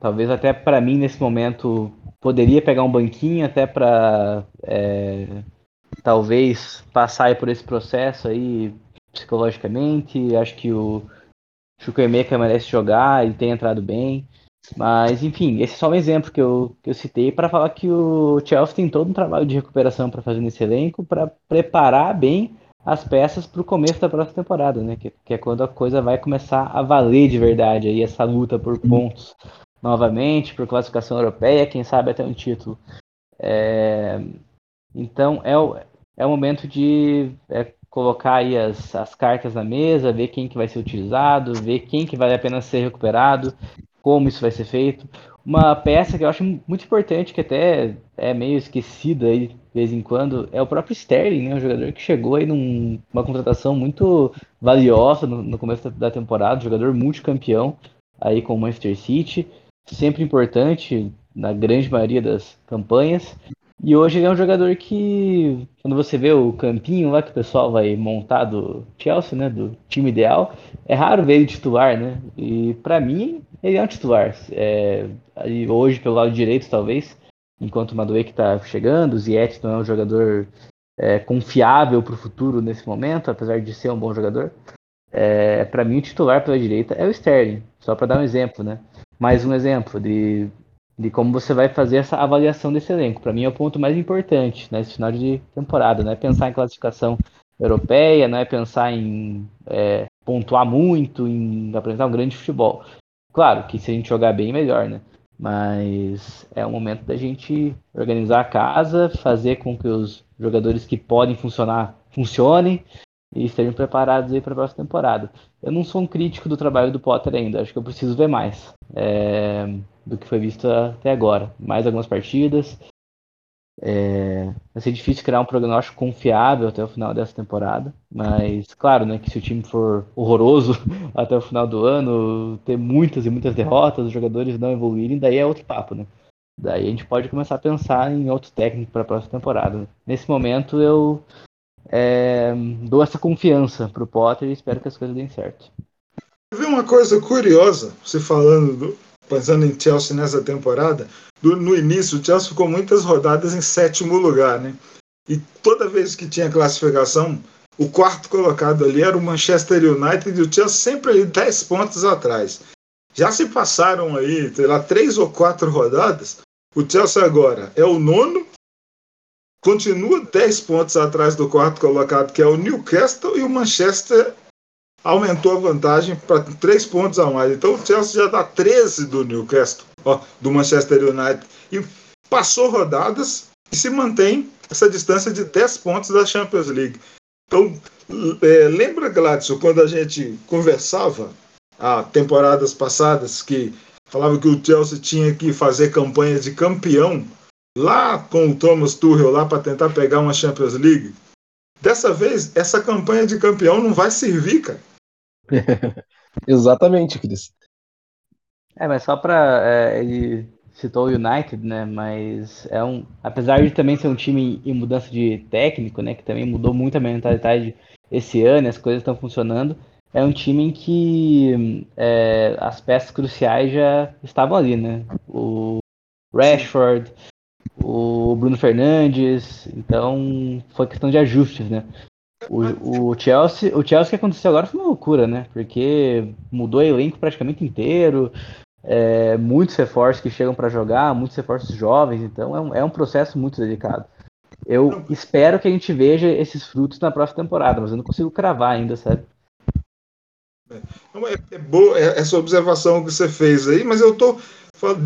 [0.00, 5.26] talvez até para mim nesse momento poderia pegar um banquinho até para é,
[6.02, 8.74] talvez passar por esse processo aí
[9.12, 10.34] psicologicamente.
[10.36, 11.02] Acho que o
[11.80, 14.26] Chukwemeka merece jogar e tem entrado bem.
[14.76, 17.88] Mas, enfim, esse é só um exemplo que eu, que eu citei para falar que
[17.88, 22.56] o Chelsea tem todo um trabalho de recuperação para fazer nesse elenco, para preparar bem
[22.84, 24.96] as peças para o começo da próxima temporada, né?
[24.96, 28.58] Que, que, é quando a coisa vai começar a valer de verdade, aí essa luta
[28.58, 29.34] por pontos
[29.82, 32.78] novamente, por classificação europeia, quem sabe até um título.
[33.38, 34.20] É...
[34.94, 35.76] Então, é o,
[36.16, 40.56] é o momento de é, colocar aí as, as cartas na mesa, ver quem que
[40.56, 43.54] vai ser utilizado, ver quem que vale a pena ser recuperado,
[44.02, 45.08] como isso vai ser feito.
[45.44, 49.92] Uma peça que eu acho muito importante, que até é meio esquecida aí de vez
[49.92, 51.54] em quando, é o próprio Sterling, né?
[51.56, 56.62] Um jogador que chegou aí numa num, contratação muito valiosa no, no começo da temporada,
[56.62, 57.76] jogador multicampeão.
[58.20, 59.46] aí com o Manchester City,
[59.86, 63.36] sempre importante na grande maioria das campanhas.
[63.82, 67.34] E hoje ele é um jogador que, quando você vê o campinho lá que o
[67.34, 70.54] pessoal vai montar do Chelsea, né, do time ideal,
[70.86, 72.18] é raro ver ele titular, né?
[72.36, 74.34] E para mim, ele é um titular.
[74.52, 75.06] É,
[75.68, 77.16] hoje, pelo lado direito, talvez,
[77.60, 80.46] enquanto o Madueke está chegando, o Ziyech não é um jogador
[80.98, 84.52] é, confiável para o futuro nesse momento, apesar de ser um bom jogador.
[85.12, 88.64] É, para mim, o titular pela direita é o Sterling, só para dar um exemplo,
[88.64, 88.80] né?
[89.18, 90.48] Mais um exemplo de,
[90.98, 93.20] de como você vai fazer essa avaliação desse elenco.
[93.20, 96.02] Para mim, é o ponto mais importante nesse final de temporada.
[96.02, 97.18] Não é pensar em classificação
[97.58, 102.84] europeia, não é pensar em é, pontuar muito, em apresentar um grande futebol.
[103.32, 105.00] Claro que se a gente jogar bem, melhor, né?
[105.38, 110.96] Mas é o momento da gente organizar a casa, fazer com que os jogadores que
[110.96, 112.84] podem funcionar funcionem
[113.34, 115.30] e estejam preparados aí para a próxima temporada.
[115.60, 118.28] Eu não sou um crítico do trabalho do Potter ainda, acho que eu preciso ver
[118.28, 119.66] mais é,
[120.06, 121.54] do que foi visto até agora.
[121.58, 122.78] Mais algumas partidas.
[123.82, 129.04] É, vai ser difícil criar um prognóstico confiável até o final dessa temporada, mas claro,
[129.04, 130.74] né, que se o time for horroroso
[131.12, 135.38] até o final do ano, ter muitas e muitas derrotas, os jogadores não evoluírem, daí
[135.38, 136.06] é outro papo, né?
[136.56, 139.88] Daí a gente pode começar a pensar em outro técnico para a próxima temporada.
[140.06, 141.20] Nesse momento eu
[141.88, 145.70] é, dou essa confiança pro Potter e espero que as coisas deem certo.
[146.54, 148.98] Vi uma coisa curiosa, você falando, do,
[149.28, 151.08] pensando em Chelsea nessa temporada.
[151.40, 154.74] Do, no início, o Chelsea ficou muitas rodadas em sétimo lugar, né?
[155.28, 157.42] E toda vez que tinha classificação,
[157.78, 162.04] o quarto colocado ali era o Manchester United e o Chelsea sempre ali 10 pontos
[162.04, 162.60] atrás.
[163.14, 166.38] Já se passaram aí, sei lá, três ou quatro rodadas.
[166.74, 168.46] O Chelsea agora é o nono
[169.64, 174.34] continua 10 pontos atrás do quarto colocado, que é o Newcastle, e o Manchester
[175.04, 177.52] aumentou a vantagem para 3 pontos a mais.
[177.52, 181.46] Então o Chelsea já dá 13 do Newcastle, ó, do Manchester United.
[181.70, 181.84] E
[182.30, 186.98] passou rodadas e se mantém essa distância de 10 pontos da Champions League.
[187.46, 187.78] Então,
[188.42, 191.30] é, lembra, Gladson, quando a gente conversava
[191.78, 193.74] há temporadas passadas que
[194.08, 197.26] falava que o Chelsea tinha que fazer campanha de campeão
[197.76, 201.14] lá com o Thomas Tuchel lá para tentar pegar uma Champions League.
[201.80, 204.80] Dessa vez, essa campanha de campeão não vai servir, cara.
[206.46, 207.52] Exatamente, Cris.
[208.76, 211.84] É, mas só para é, ele citou o United, né?
[211.84, 216.14] Mas é um, apesar de também ser um time em mudança de técnico, né?
[216.14, 217.74] Que também mudou muito a mentalidade
[218.10, 219.76] esse ano, as coisas estão funcionando.
[220.12, 225.04] É um time em que é, as peças cruciais já estavam ali, né?
[225.28, 225.78] O
[226.34, 227.12] Rashford,
[227.82, 231.84] o Bruno Fernandes, então foi questão de ajustes, né?
[232.48, 235.46] O, o, Chelsea, o Chelsea que aconteceu agora foi uma loucura, né?
[235.52, 238.32] Porque mudou o elenco praticamente inteiro,
[238.82, 242.90] é, muitos reforços que chegam para jogar, muitos reforços jovens, então é um, é um
[242.90, 244.04] processo muito delicado.
[244.66, 248.30] Eu espero que a gente veja esses frutos na próxima temporada, mas eu não consigo
[248.30, 249.22] cravar ainda, sabe?
[250.70, 254.40] É, é, é boa essa observação que você fez aí, mas eu estou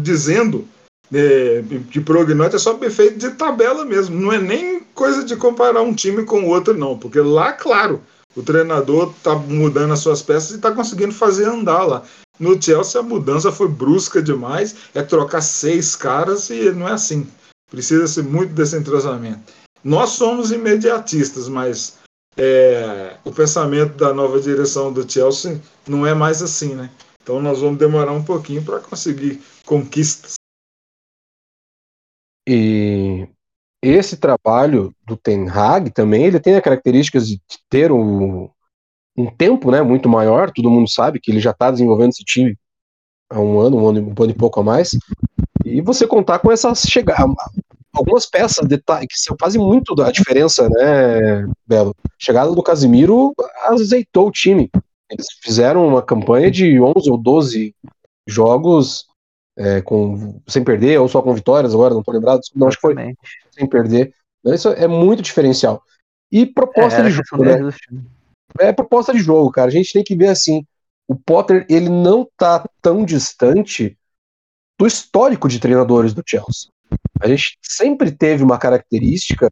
[0.03, 0.67] dizendo
[1.11, 4.19] de, de prognóstico é só efeito de tabela mesmo.
[4.19, 6.99] Não é nem coisa de comparar um time com o outro, não.
[6.99, 8.03] Porque lá, claro,
[8.37, 12.03] o treinador está mudando as suas peças e está conseguindo fazer andar lá.
[12.39, 17.27] No Chelsea a mudança foi brusca demais, é trocar seis caras e não é assim.
[17.71, 19.41] Precisa-se muito desse entrosamento.
[19.83, 21.99] Nós somos imediatistas, mas
[22.37, 26.91] é, o pensamento da nova direção do Chelsea não é mais assim, né?
[27.23, 30.38] Então nós vamos demorar um pouquinho para conseguir conquistas.
[32.51, 33.29] E
[33.83, 37.39] esse trabalho do Ten Hag também, ele tem as características de
[37.69, 38.49] ter um,
[39.15, 42.57] um tempo né, muito maior, todo mundo sabe que ele já está desenvolvendo esse time
[43.31, 44.93] há um ano, um ano, um ano e pouco a mais,
[45.63, 47.37] e você contar com essas chegadas,
[47.93, 51.95] algumas peças que fazem muito da diferença, né, Belo?
[52.19, 53.35] chegada do Casimiro
[53.67, 54.71] azeitou o time.
[55.11, 57.75] Eles fizeram uma campanha de 11 ou 12
[58.27, 59.08] jogos
[59.59, 62.83] é, com, sem perder, ou só com vitórias, agora não tô lembrado, não, acho que
[62.83, 62.95] foi
[63.51, 64.15] sem perder.
[64.45, 65.83] Isso é muito diferencial.
[66.31, 67.59] E proposta é, de jogo, né?
[68.61, 69.69] É proposta de jogo, cara.
[69.69, 70.65] A gente tem que ver assim,
[71.09, 73.99] o Potter, ele não tá tão distante
[74.79, 76.71] do histórico de treinadores do Chelsea.
[77.21, 79.51] A gente sempre teve uma característica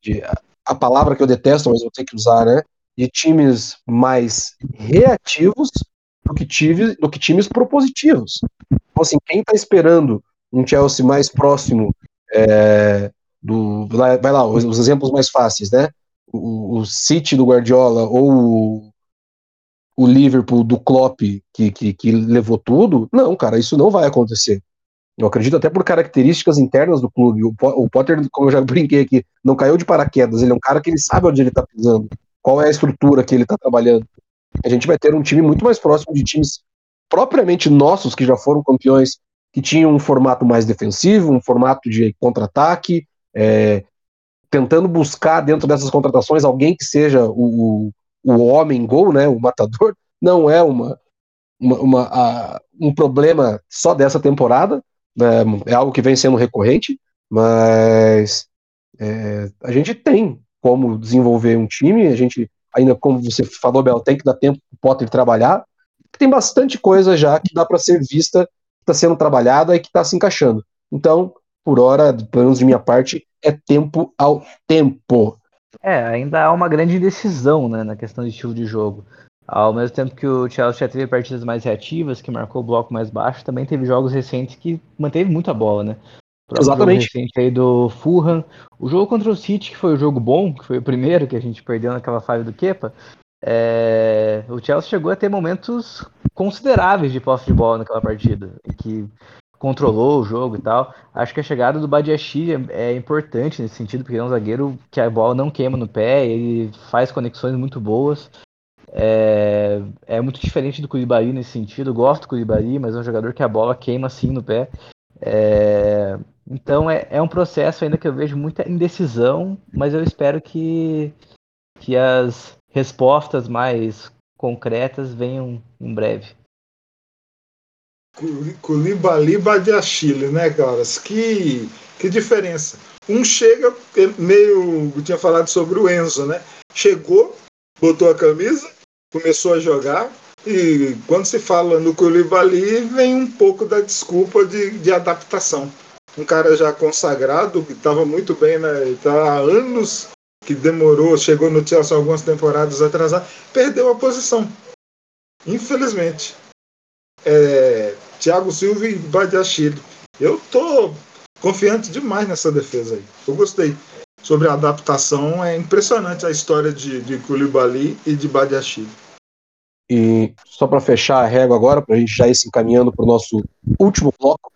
[0.00, 0.22] de
[0.64, 2.62] a palavra que eu detesto, mas vou ter que usar, né?
[2.96, 5.70] De times mais reativos
[6.24, 8.40] do que, tive, do que times propositivos.
[9.02, 10.22] Então, assim, quem está esperando
[10.52, 11.94] um Chelsea mais próximo
[12.32, 13.10] é,
[13.42, 13.86] do.
[13.88, 15.88] Vai lá, os, os, exemplos mais fáceis, né?
[16.32, 18.92] O, o, City do Guardiola ou o,
[19.96, 21.20] o Liverpool do Klopp
[21.52, 23.08] que, que, que levou tudo.
[23.12, 24.62] Não, cara, isso não vai acontecer.
[25.18, 27.44] Eu acredito até por características internas do clube.
[27.44, 30.42] O, o Potter, como eu já brinquei aqui, não caiu de paraquedas.
[30.42, 32.08] Ele é um cara que ele sabe onde ele está pisando,
[32.40, 34.06] qual é a estrutura que ele está trabalhando.
[34.64, 36.62] A gente vai ter um time muito mais próximo de times
[37.12, 39.18] propriamente nossos, que já foram campeões,
[39.52, 43.06] que tinham um formato mais defensivo, um formato de contra-ataque,
[43.36, 43.84] é,
[44.50, 47.90] tentando buscar dentro dessas contratações alguém que seja o,
[48.24, 49.94] o homem gol, né, o matador.
[50.22, 50.98] Não é uma,
[51.60, 54.82] uma, uma a, um problema só dessa temporada,
[55.14, 56.98] né, é algo que vem sendo recorrente,
[57.30, 58.46] mas
[58.98, 64.00] é, a gente tem como desenvolver um time, a gente ainda, como você falou, Bel,
[64.00, 65.62] tem que dar tempo para o Potter trabalhar,
[66.22, 69.88] tem bastante coisa já que dá para ser vista, que está sendo trabalhada e que
[69.88, 70.64] está se encaixando.
[70.92, 75.36] Então, por hora, pelo menos de minha parte, é tempo ao tempo.
[75.82, 79.04] É, ainda há uma grande indecisão né, na questão de estilo de jogo.
[79.48, 82.94] Ao mesmo tempo que o Chelsea já teve partidas mais reativas, que marcou o bloco
[82.94, 85.96] mais baixo, também teve jogos recentes que manteve muito a bola, né?
[86.56, 87.06] Exatamente.
[87.06, 88.44] Jogo recente aí do Fulham.
[88.78, 91.34] O jogo contra o City, que foi o jogo bom, que foi o primeiro que
[91.34, 92.94] a gente perdeu naquela fase do Kepa,
[93.42, 94.44] é...
[94.48, 99.08] o Chelsea chegou a ter momentos consideráveis de posse de bola naquela partida, que
[99.58, 100.92] controlou o jogo e tal.
[101.14, 104.78] Acho que a chegada do Badiachile é, é importante nesse sentido, porque é um zagueiro
[104.90, 108.30] que a bola não queima no pé, ele faz conexões muito boas.
[108.94, 111.94] É, é muito diferente do Koulibaly nesse sentido.
[111.94, 114.68] gosto do Koulibaly, mas é um jogador que a bola queima assim no pé.
[115.20, 116.18] É,
[116.50, 121.14] então é, é um processo ainda que eu vejo muita indecisão, mas eu espero que,
[121.78, 126.34] que as respostas mais concretas venham em breve.
[128.60, 130.98] Koulibaly Badiachile, né, caras?
[130.98, 131.68] Que,
[131.98, 132.78] que diferença.
[133.08, 133.74] Um chega,
[134.18, 134.92] meio.
[134.94, 136.42] Eu tinha falado sobre o Enzo, né?
[136.74, 137.34] Chegou,
[137.80, 138.70] botou a camisa,
[139.12, 140.12] começou a jogar.
[140.46, 145.72] E quando se fala no Koulibaly, vem um pouco da desculpa de, de adaptação.
[146.18, 148.88] Um cara já consagrado, que estava muito bem, né?
[148.90, 150.08] Está há anos
[150.44, 154.50] que demorou, chegou no Chelsea algumas temporadas atrasado, perdeu a posição.
[155.46, 156.34] Infelizmente.
[157.24, 159.80] É, Thiago Silva e Badiachile.
[160.20, 160.92] Eu tô
[161.40, 163.04] confiante demais nessa defesa aí.
[163.26, 163.74] Eu gostei
[164.22, 165.44] sobre a adaptação.
[165.44, 168.88] É impressionante a história de, de Koulibaly e de Badiachile.
[169.90, 173.04] E só para fechar a régua agora, para a gente já ir se encaminhando para
[173.04, 173.44] o nosso
[173.78, 174.50] último bloco,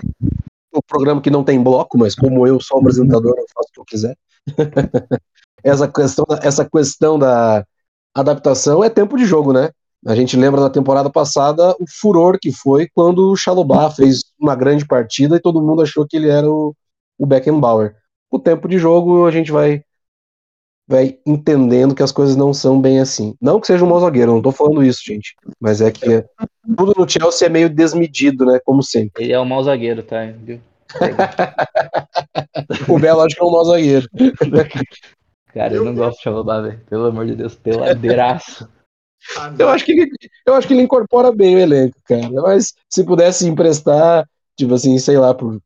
[0.73, 3.81] o programa que não tem bloco, mas como eu sou apresentador, eu faço o que
[3.81, 4.17] eu quiser.
[5.63, 7.65] essa, questão da, essa questão da
[8.15, 9.71] adaptação é tempo de jogo, né?
[10.07, 14.55] A gente lembra da temporada passada o furor que foi quando o Chalobah fez uma
[14.55, 16.75] grande partida e todo mundo achou que ele era o,
[17.19, 17.97] o Beckenbauer.
[18.31, 19.83] O tempo de jogo a gente vai
[20.89, 23.35] vai entendendo que as coisas não são bem assim.
[23.41, 25.35] Não que seja um mau zagueiro, não tô falando isso, gente.
[25.61, 26.25] Mas é que
[26.77, 28.61] tudo no Chelsea é meio desmedido, né?
[28.65, 29.25] Como sempre.
[29.25, 30.25] Ele é um mau zagueiro, tá?
[30.27, 30.61] Viu?
[32.89, 34.09] o Belo acho que é um mau zagueiro.
[35.57, 36.81] Cara, eu não gosto de Chalobah, velho.
[36.85, 38.69] Pelo amor de Deus, peladeiraço.
[39.39, 40.11] Ah, eu, acho que ele,
[40.45, 42.29] eu acho que ele incorpora bem o elenco, cara.
[42.43, 45.59] Mas se pudesse emprestar, tipo assim, sei lá, por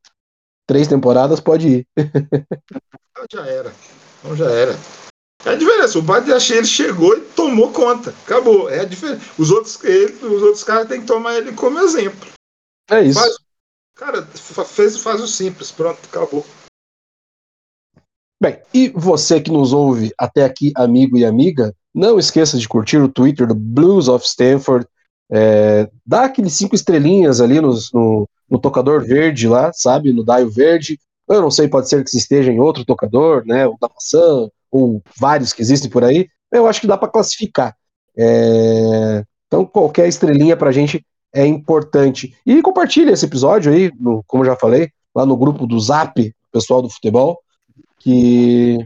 [0.65, 1.89] três temporadas, pode ir.
[1.99, 3.73] Então já era.
[4.21, 4.77] Então já era.
[5.45, 5.99] É a diferença.
[5.99, 8.15] O Badiachê ele chegou e tomou conta.
[8.25, 8.71] Acabou.
[8.71, 9.21] É a diferença.
[9.37, 12.31] Os outros, ele, os outros caras têm que tomar ele como exemplo.
[12.89, 13.19] É isso.
[13.19, 13.37] Faz,
[13.97, 15.73] cara, fez, faz o simples.
[15.73, 16.47] Pronto, acabou.
[18.41, 22.97] Bem, e você que nos ouve até aqui, amigo e amiga, não esqueça de curtir
[22.97, 24.87] o Twitter do Blues of Stanford.
[25.31, 27.75] É, dá aqueles cinco estrelinhas ali no,
[28.49, 30.11] no, tocador verde lá, sabe?
[30.11, 30.99] No dial verde.
[31.29, 33.67] Eu não sei, pode ser que esteja em outro tocador, né?
[33.67, 36.27] O da maçã, ou vários que existem por aí.
[36.51, 37.77] Eu acho que dá para classificar.
[38.17, 42.35] É, então, qualquer estrelinha para a gente é importante.
[42.47, 46.81] E compartilhe esse episódio aí, no, como já falei, lá no grupo do Zap, pessoal
[46.81, 47.39] do futebol,
[48.01, 48.79] que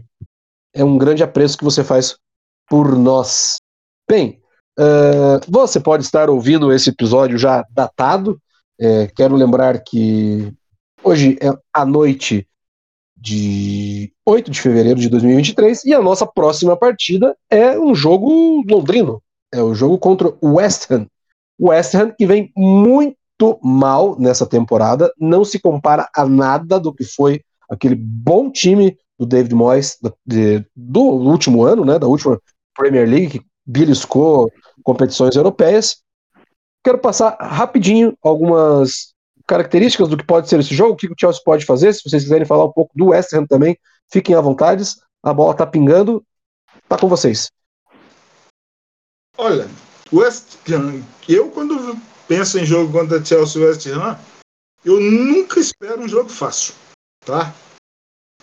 [0.74, 2.16] é um grande apreço que você faz
[2.68, 3.56] por nós.
[4.08, 4.40] Bem,
[4.78, 8.38] uh, você pode estar ouvindo esse episódio já datado.
[8.78, 10.52] É, quero lembrar que
[11.02, 12.46] hoje é a noite
[13.16, 19.22] de 8 de fevereiro de 2023 e a nossa próxima partida é um jogo londrino.
[19.52, 21.06] É o jogo contra o West Ham.
[21.58, 23.16] West Ham que vem muito
[23.62, 27.40] mal nessa temporada, não se compara a nada do que foi
[27.70, 32.40] aquele bom time do David Moyes de, do último ano, né, da última
[32.74, 34.50] Premier League, que beliscou
[34.82, 35.98] competições europeias.
[36.82, 39.14] Quero passar rapidinho algumas
[39.46, 41.92] características do que pode ser esse jogo, o que o Chelsea pode fazer.
[41.92, 43.78] Se vocês quiserem falar um pouco do West Ham também,
[44.10, 44.84] fiquem à vontade.
[45.22, 46.24] A bola está pingando,
[46.82, 47.50] está com vocês.
[49.38, 49.68] Olha,
[50.12, 51.98] West Ham, eu quando
[52.28, 54.18] penso em jogo contra Chelsea e West Ham,
[54.84, 56.74] eu nunca espero um jogo fácil,
[57.24, 57.54] tá?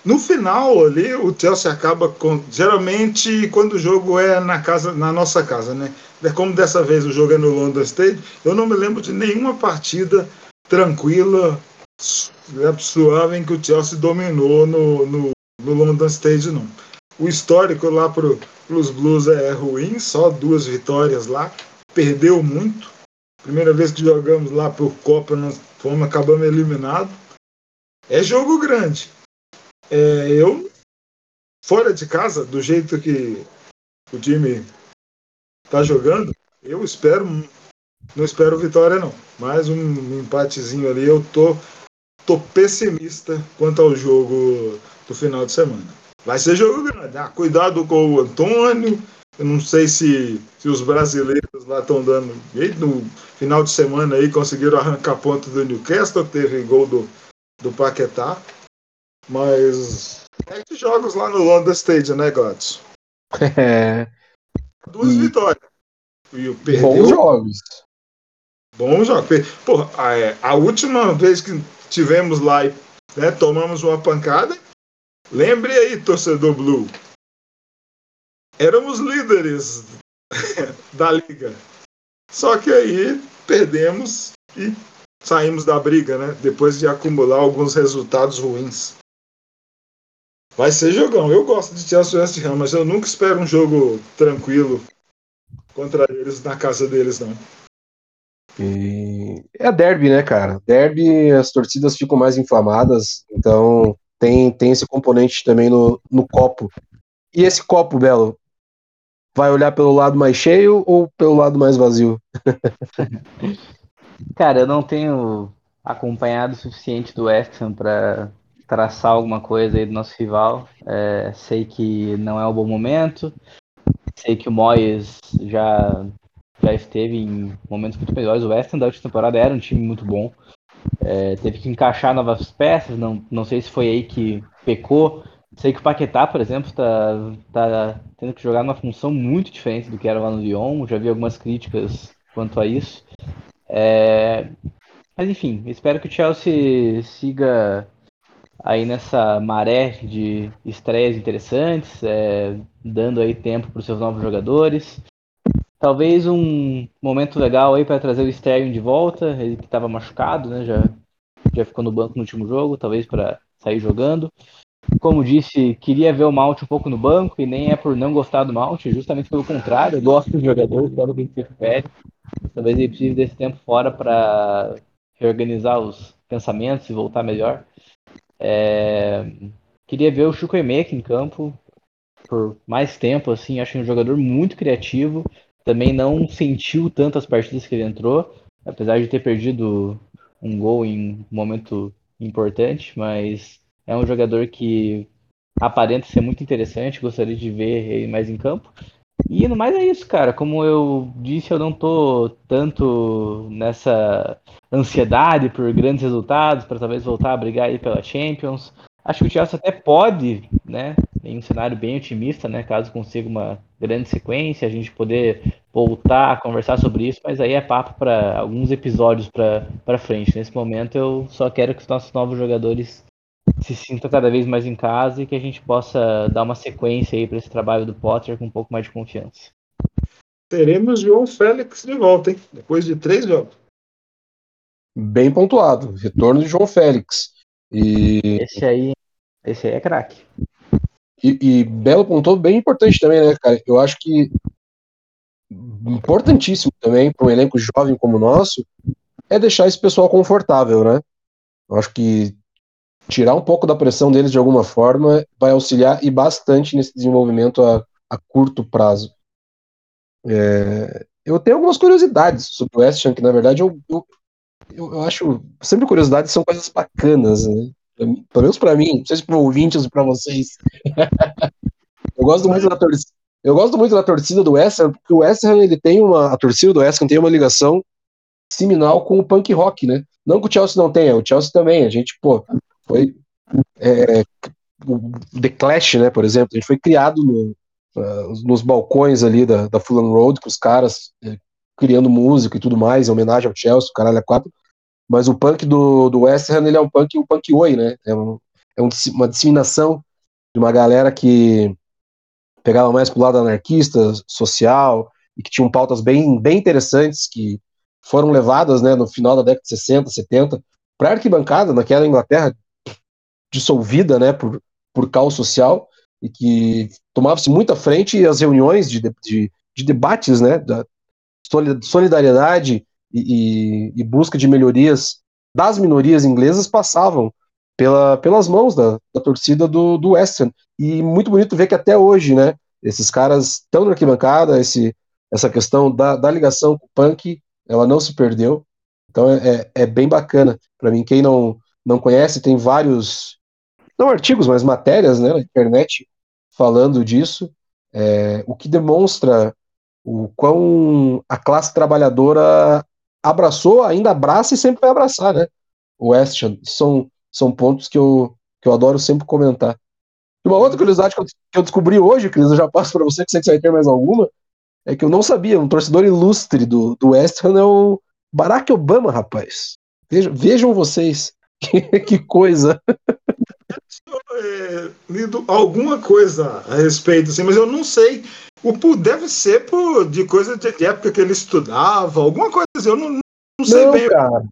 [0.04, 2.43] No final ali, o Chelsea acaba com.
[2.52, 5.93] Geralmente, quando o jogo é na casa, na nossa casa, né?
[6.24, 9.14] É como dessa vez o jogo é no London State, eu não me lembro de
[9.14, 10.28] nenhuma partida
[10.68, 11.60] tranquila,
[12.80, 15.32] suave em que o Chelsea dominou no, no,
[15.62, 16.68] no London State, não.
[17.20, 18.26] O histórico lá para
[18.70, 21.52] os Blues é ruim, só duas vitórias lá.
[21.93, 22.89] Perdeu muito.
[23.43, 27.12] Primeira vez que jogamos lá por Copa, nós fomos, acabamos eliminados.
[28.10, 29.10] É jogo grande.
[29.91, 30.71] É, eu,
[31.65, 33.45] fora de casa, do jeito que
[34.13, 34.65] o time
[35.69, 36.33] tá jogando,
[36.63, 37.25] eu espero.
[38.15, 39.13] Não espero vitória, não.
[39.37, 41.03] Mais um empatezinho ali.
[41.03, 41.57] Eu tô,
[42.25, 45.85] tô pessimista quanto ao jogo do final de semana.
[46.25, 47.17] Vai ser jogo grande.
[47.17, 48.97] Ah, cuidado com o Antônio.
[49.37, 52.33] Eu não sei se, se os brasileiros lá estão dando.
[52.79, 53.01] No
[53.37, 57.09] final de semana aí conseguiram arrancar ponto do Newcastle, teve gol do,
[57.61, 58.41] do Paquetá.
[59.30, 62.80] Mas sete jogos lá no London Stadium, né, Gladys?
[63.57, 64.07] É.
[64.88, 65.22] Duas e...
[65.22, 65.72] vitórias.
[66.34, 66.82] E perdeu...
[66.82, 67.59] Bons jogos.
[68.76, 69.47] Bons jogos.
[69.65, 71.51] Porra, a, é, a, última vez que
[71.89, 72.74] tivemos lá e
[73.15, 74.57] né, tomamos uma pancada,
[75.32, 76.88] lembre aí, torcedor Blue.
[78.57, 79.86] Éramos líderes
[80.93, 81.53] da liga.
[82.32, 84.74] Só que aí perdemos e
[85.22, 86.38] saímos da briga, né?
[86.41, 88.95] Depois de acumular alguns resultados ruins.
[90.56, 91.32] Vai ser jogão.
[91.32, 94.82] Eu gosto de Chelsea West Ham, mas eu nunca espero um jogo tranquilo
[95.74, 97.34] contra eles na casa deles, não.
[98.60, 100.62] E é derby, né, cara?
[100.68, 106.70] Derby, as torcidas ficam mais inflamadas, então tem, tem esse componente também no, no copo.
[107.34, 108.38] E esse copo, Belo,
[109.36, 112.22] vai olhar pelo lado mais cheio ou pelo lado mais vazio?
[114.36, 115.52] cara, eu não tenho
[115.84, 118.32] acompanhado o suficiente do West Ham para
[118.72, 120.69] traçar alguma coisa aí do nosso rival.
[120.88, 123.34] É, sei que não é um bom momento.
[124.15, 126.05] Sei que o Moyes já,
[126.63, 128.43] já esteve em momentos muito melhores.
[128.43, 130.32] O West Ham da última temporada era um time muito bom.
[131.01, 132.97] É, teve que encaixar novas peças.
[132.97, 135.22] Não, não sei se foi aí que pecou.
[135.57, 139.89] Sei que o Paquetá, por exemplo, está tá tendo que jogar numa função muito diferente
[139.89, 140.88] do que era lá no Lyon.
[140.88, 143.03] Já vi algumas críticas quanto a isso.
[143.67, 144.47] É,
[145.17, 147.86] mas enfim, espero que o Chelsea siga
[148.64, 155.01] aí nessa maré de estreias interessantes, é, dando aí tempo para os seus novos jogadores.
[155.80, 160.49] Talvez um momento legal aí para trazer o Sterling de volta, ele que estava machucado,
[160.49, 160.64] né?
[160.64, 160.84] Já,
[161.55, 164.32] já ficou no banco no último jogo, talvez para sair jogando.
[164.99, 168.14] Como disse, queria ver o Mount um pouco no banco e nem é por não
[168.14, 171.86] gostar do Mount, justamente pelo contrário, eu gosto do jogador, quero que ele se recupere.
[172.53, 174.76] Talvez ele precise desse tempo fora para
[175.16, 177.64] reorganizar os pensamentos e voltar melhor.
[178.41, 179.25] É...
[179.87, 181.53] Queria ver o Chico Emeka em campo
[182.27, 185.29] por mais tempo, assim, acho um jogador muito criativo.
[185.63, 188.33] Também não sentiu tantas partidas que ele entrou,
[188.65, 189.99] apesar de ter perdido
[190.41, 195.07] um gol em um momento importante, mas é um jogador que
[195.59, 198.71] aparenta ser muito interessante, gostaria de ver ele mais em campo.
[199.30, 200.34] E no mais é isso, cara.
[200.34, 204.38] Como eu disse, eu não tô tanto nessa
[204.72, 208.74] ansiedade por grandes resultados, para talvez voltar a brigar aí pela Champions.
[209.03, 213.28] Acho que o Chelsea até pode, né, em um cenário bem otimista, né, caso consiga
[213.28, 217.95] uma grande sequência, a gente poder voltar a conversar sobre isso, mas aí é papo
[217.97, 220.36] para alguns episódios para frente.
[220.36, 223.03] Nesse momento eu só quero que os nossos novos jogadores
[223.64, 227.18] se sinta cada vez mais em casa e que a gente possa dar uma sequência
[227.18, 229.51] aí para esse trabalho do Potter com um pouco mais de confiança.
[230.49, 232.38] Teremos João Félix de volta, hein?
[232.51, 233.55] Depois de três jogos.
[234.97, 235.93] Bem pontuado.
[235.93, 237.34] Retorno de João Félix.
[237.72, 238.39] E...
[238.41, 238.91] Esse aí,
[239.45, 240.26] esse aí é craque.
[241.24, 243.62] E, e Belo pontou bem importante também, né, cara?
[243.66, 244.30] Eu acho que
[245.86, 248.66] importantíssimo também para um elenco jovem como o nosso
[249.30, 251.01] é deixar esse pessoal confortável, né?
[251.70, 252.36] Eu acho que
[253.12, 257.62] tirar um pouco da pressão deles de alguma forma vai auxiliar e bastante nesse desenvolvimento
[257.62, 259.14] a, a curto prazo.
[260.26, 264.05] É, eu tenho algumas curiosidades sobre o West Ham, que na verdade eu, eu,
[264.74, 267.72] eu, acho sempre curiosidades são coisas bacanas, né?
[267.97, 270.57] Pelo menos para mim, não sei se para ouvintes ou para vocês.
[272.18, 273.12] eu gosto muito da torcida.
[273.43, 276.32] Eu gosto muito da torcida do West Ham, porque o West Ham ele tem uma
[276.32, 277.84] a torcida do West Ham tem uma ligação
[278.51, 280.03] seminal com o punk rock, né?
[280.26, 281.86] Não que o Chelsea não tenha, o Chelsea também.
[281.86, 282.45] A gente, pô,
[282.91, 283.15] foi
[283.79, 284.23] é,
[284.85, 287.55] o The Clash, né, por exemplo, a gente foi criado no,
[287.95, 291.37] uh, nos balcões ali da, da Fulham Road com os caras, é,
[291.77, 294.51] criando música e tudo mais, em homenagem ao Chelsea, caralho é quatro.
[295.09, 297.97] Mas o punk do, do West Ham, ele é um punk, um punk oi, né?
[298.05, 298.39] É, um,
[298.77, 300.03] é um, uma disseminação
[300.53, 301.75] de uma galera que
[302.63, 307.59] pegava mais pro lado anarquista, social, e que tinham pautas bem, bem interessantes que
[308.01, 310.63] foram levadas, né, no final da década de 60, 70,
[310.97, 312.55] para arquibancada, naquela Inglaterra
[313.52, 314.62] dissolvida, né, por,
[314.93, 315.88] por caos social,
[316.22, 320.86] e que tomava-se muita frente as reuniões de, de, de debates, né, da
[321.84, 325.18] solidariedade e, e, e, busca de melhorias
[325.54, 327.34] das minorias inglesas passavam
[327.76, 330.52] pela, pelas mãos da, da torcida do, do West Ham.
[330.80, 334.95] E muito bonito ver que até hoje, né, esses caras estão na arquibancada, esse,
[335.32, 338.66] essa questão da, da ligação com o punk, ela não se perdeu.
[339.10, 340.58] Então é, é, é bem bacana.
[340.78, 343.38] Para mim, quem não, não conhece, tem vários,
[344.02, 346.08] não artigos, mas matérias né, na internet
[346.52, 347.52] falando disso,
[347.93, 349.56] é, o que demonstra
[350.04, 352.84] o quão a classe trabalhadora
[353.24, 355.47] abraçou, ainda abraça e sempre vai abraçar, né?
[355.97, 356.58] O West Ham.
[356.64, 359.78] São, são pontos que eu, que eu adoro sempre comentar.
[360.43, 363.04] E uma outra curiosidade que eu, que eu descobri hoje, Cris, eu já passo para
[363.04, 364.28] você, que sei que você vai ter mais alguma,
[364.86, 368.02] é que eu não sabia, um torcedor ilustre do, do West Ham é o
[368.34, 369.78] Barack Obama, rapaz.
[370.10, 372.82] Vejam, vejam vocês, que, que coisa.
[374.34, 378.24] É, lido alguma coisa a respeito, assim, mas eu não sei.
[378.64, 382.68] O deve ser por, de coisa de, de época que ele estudava, alguma coisa.
[382.78, 383.20] Assim, eu não,
[383.59, 384.09] não sei não, bem.
[384.09, 384.43] Cara.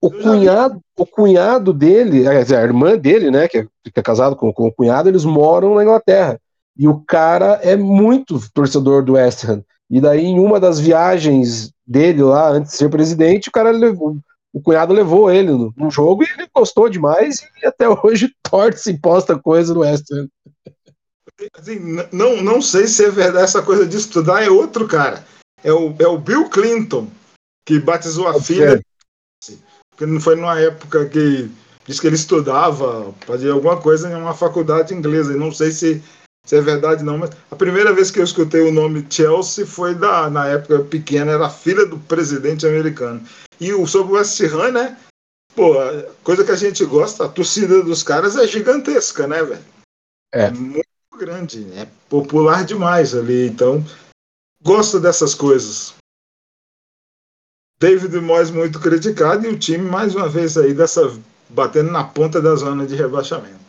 [0.00, 4.52] O cunhado, o cunhado dele, a irmã dele, né, que é, que é casado com,
[4.52, 6.40] com o cunhado, eles moram na Inglaterra.
[6.76, 9.64] E o cara é muito torcedor do West Ham.
[9.90, 14.16] E daí, em uma das viagens dele lá, antes de ser presidente, o cara levou,
[14.52, 18.90] o cunhado levou ele no, no jogo e ele gostou demais e até hoje torce
[18.90, 20.28] e posta coisa do West Ham.
[21.56, 21.78] Assim,
[22.10, 25.24] não, não sei se é verdade essa coisa de estudar, é outro cara.
[25.62, 27.08] É o, é o Bill Clinton,
[27.64, 28.82] que batizou a Pode filha.
[29.90, 31.50] Porque não foi numa época que
[31.84, 35.32] diz que ele estudava, fazia alguma coisa em uma faculdade inglesa.
[35.32, 36.02] E não sei se
[36.48, 39.94] se é verdade não, mas a primeira vez que eu escutei o nome Chelsea foi
[39.94, 43.22] da, na época pequena, era filha do presidente americano.
[43.60, 44.98] E o, sobre o West Ham, né?
[45.54, 45.74] Pô,
[46.24, 49.64] coisa que a gente gosta, a torcida dos caras é gigantesca, né, velho?
[50.32, 50.44] É.
[50.44, 50.50] é.
[50.50, 50.86] Muito
[51.18, 53.84] grande, é popular demais ali, então
[54.62, 55.96] gosto dessas coisas.
[57.78, 61.14] David Moyes muito criticado e o time mais uma vez aí dessa
[61.50, 63.67] batendo na ponta da zona de rebaixamento.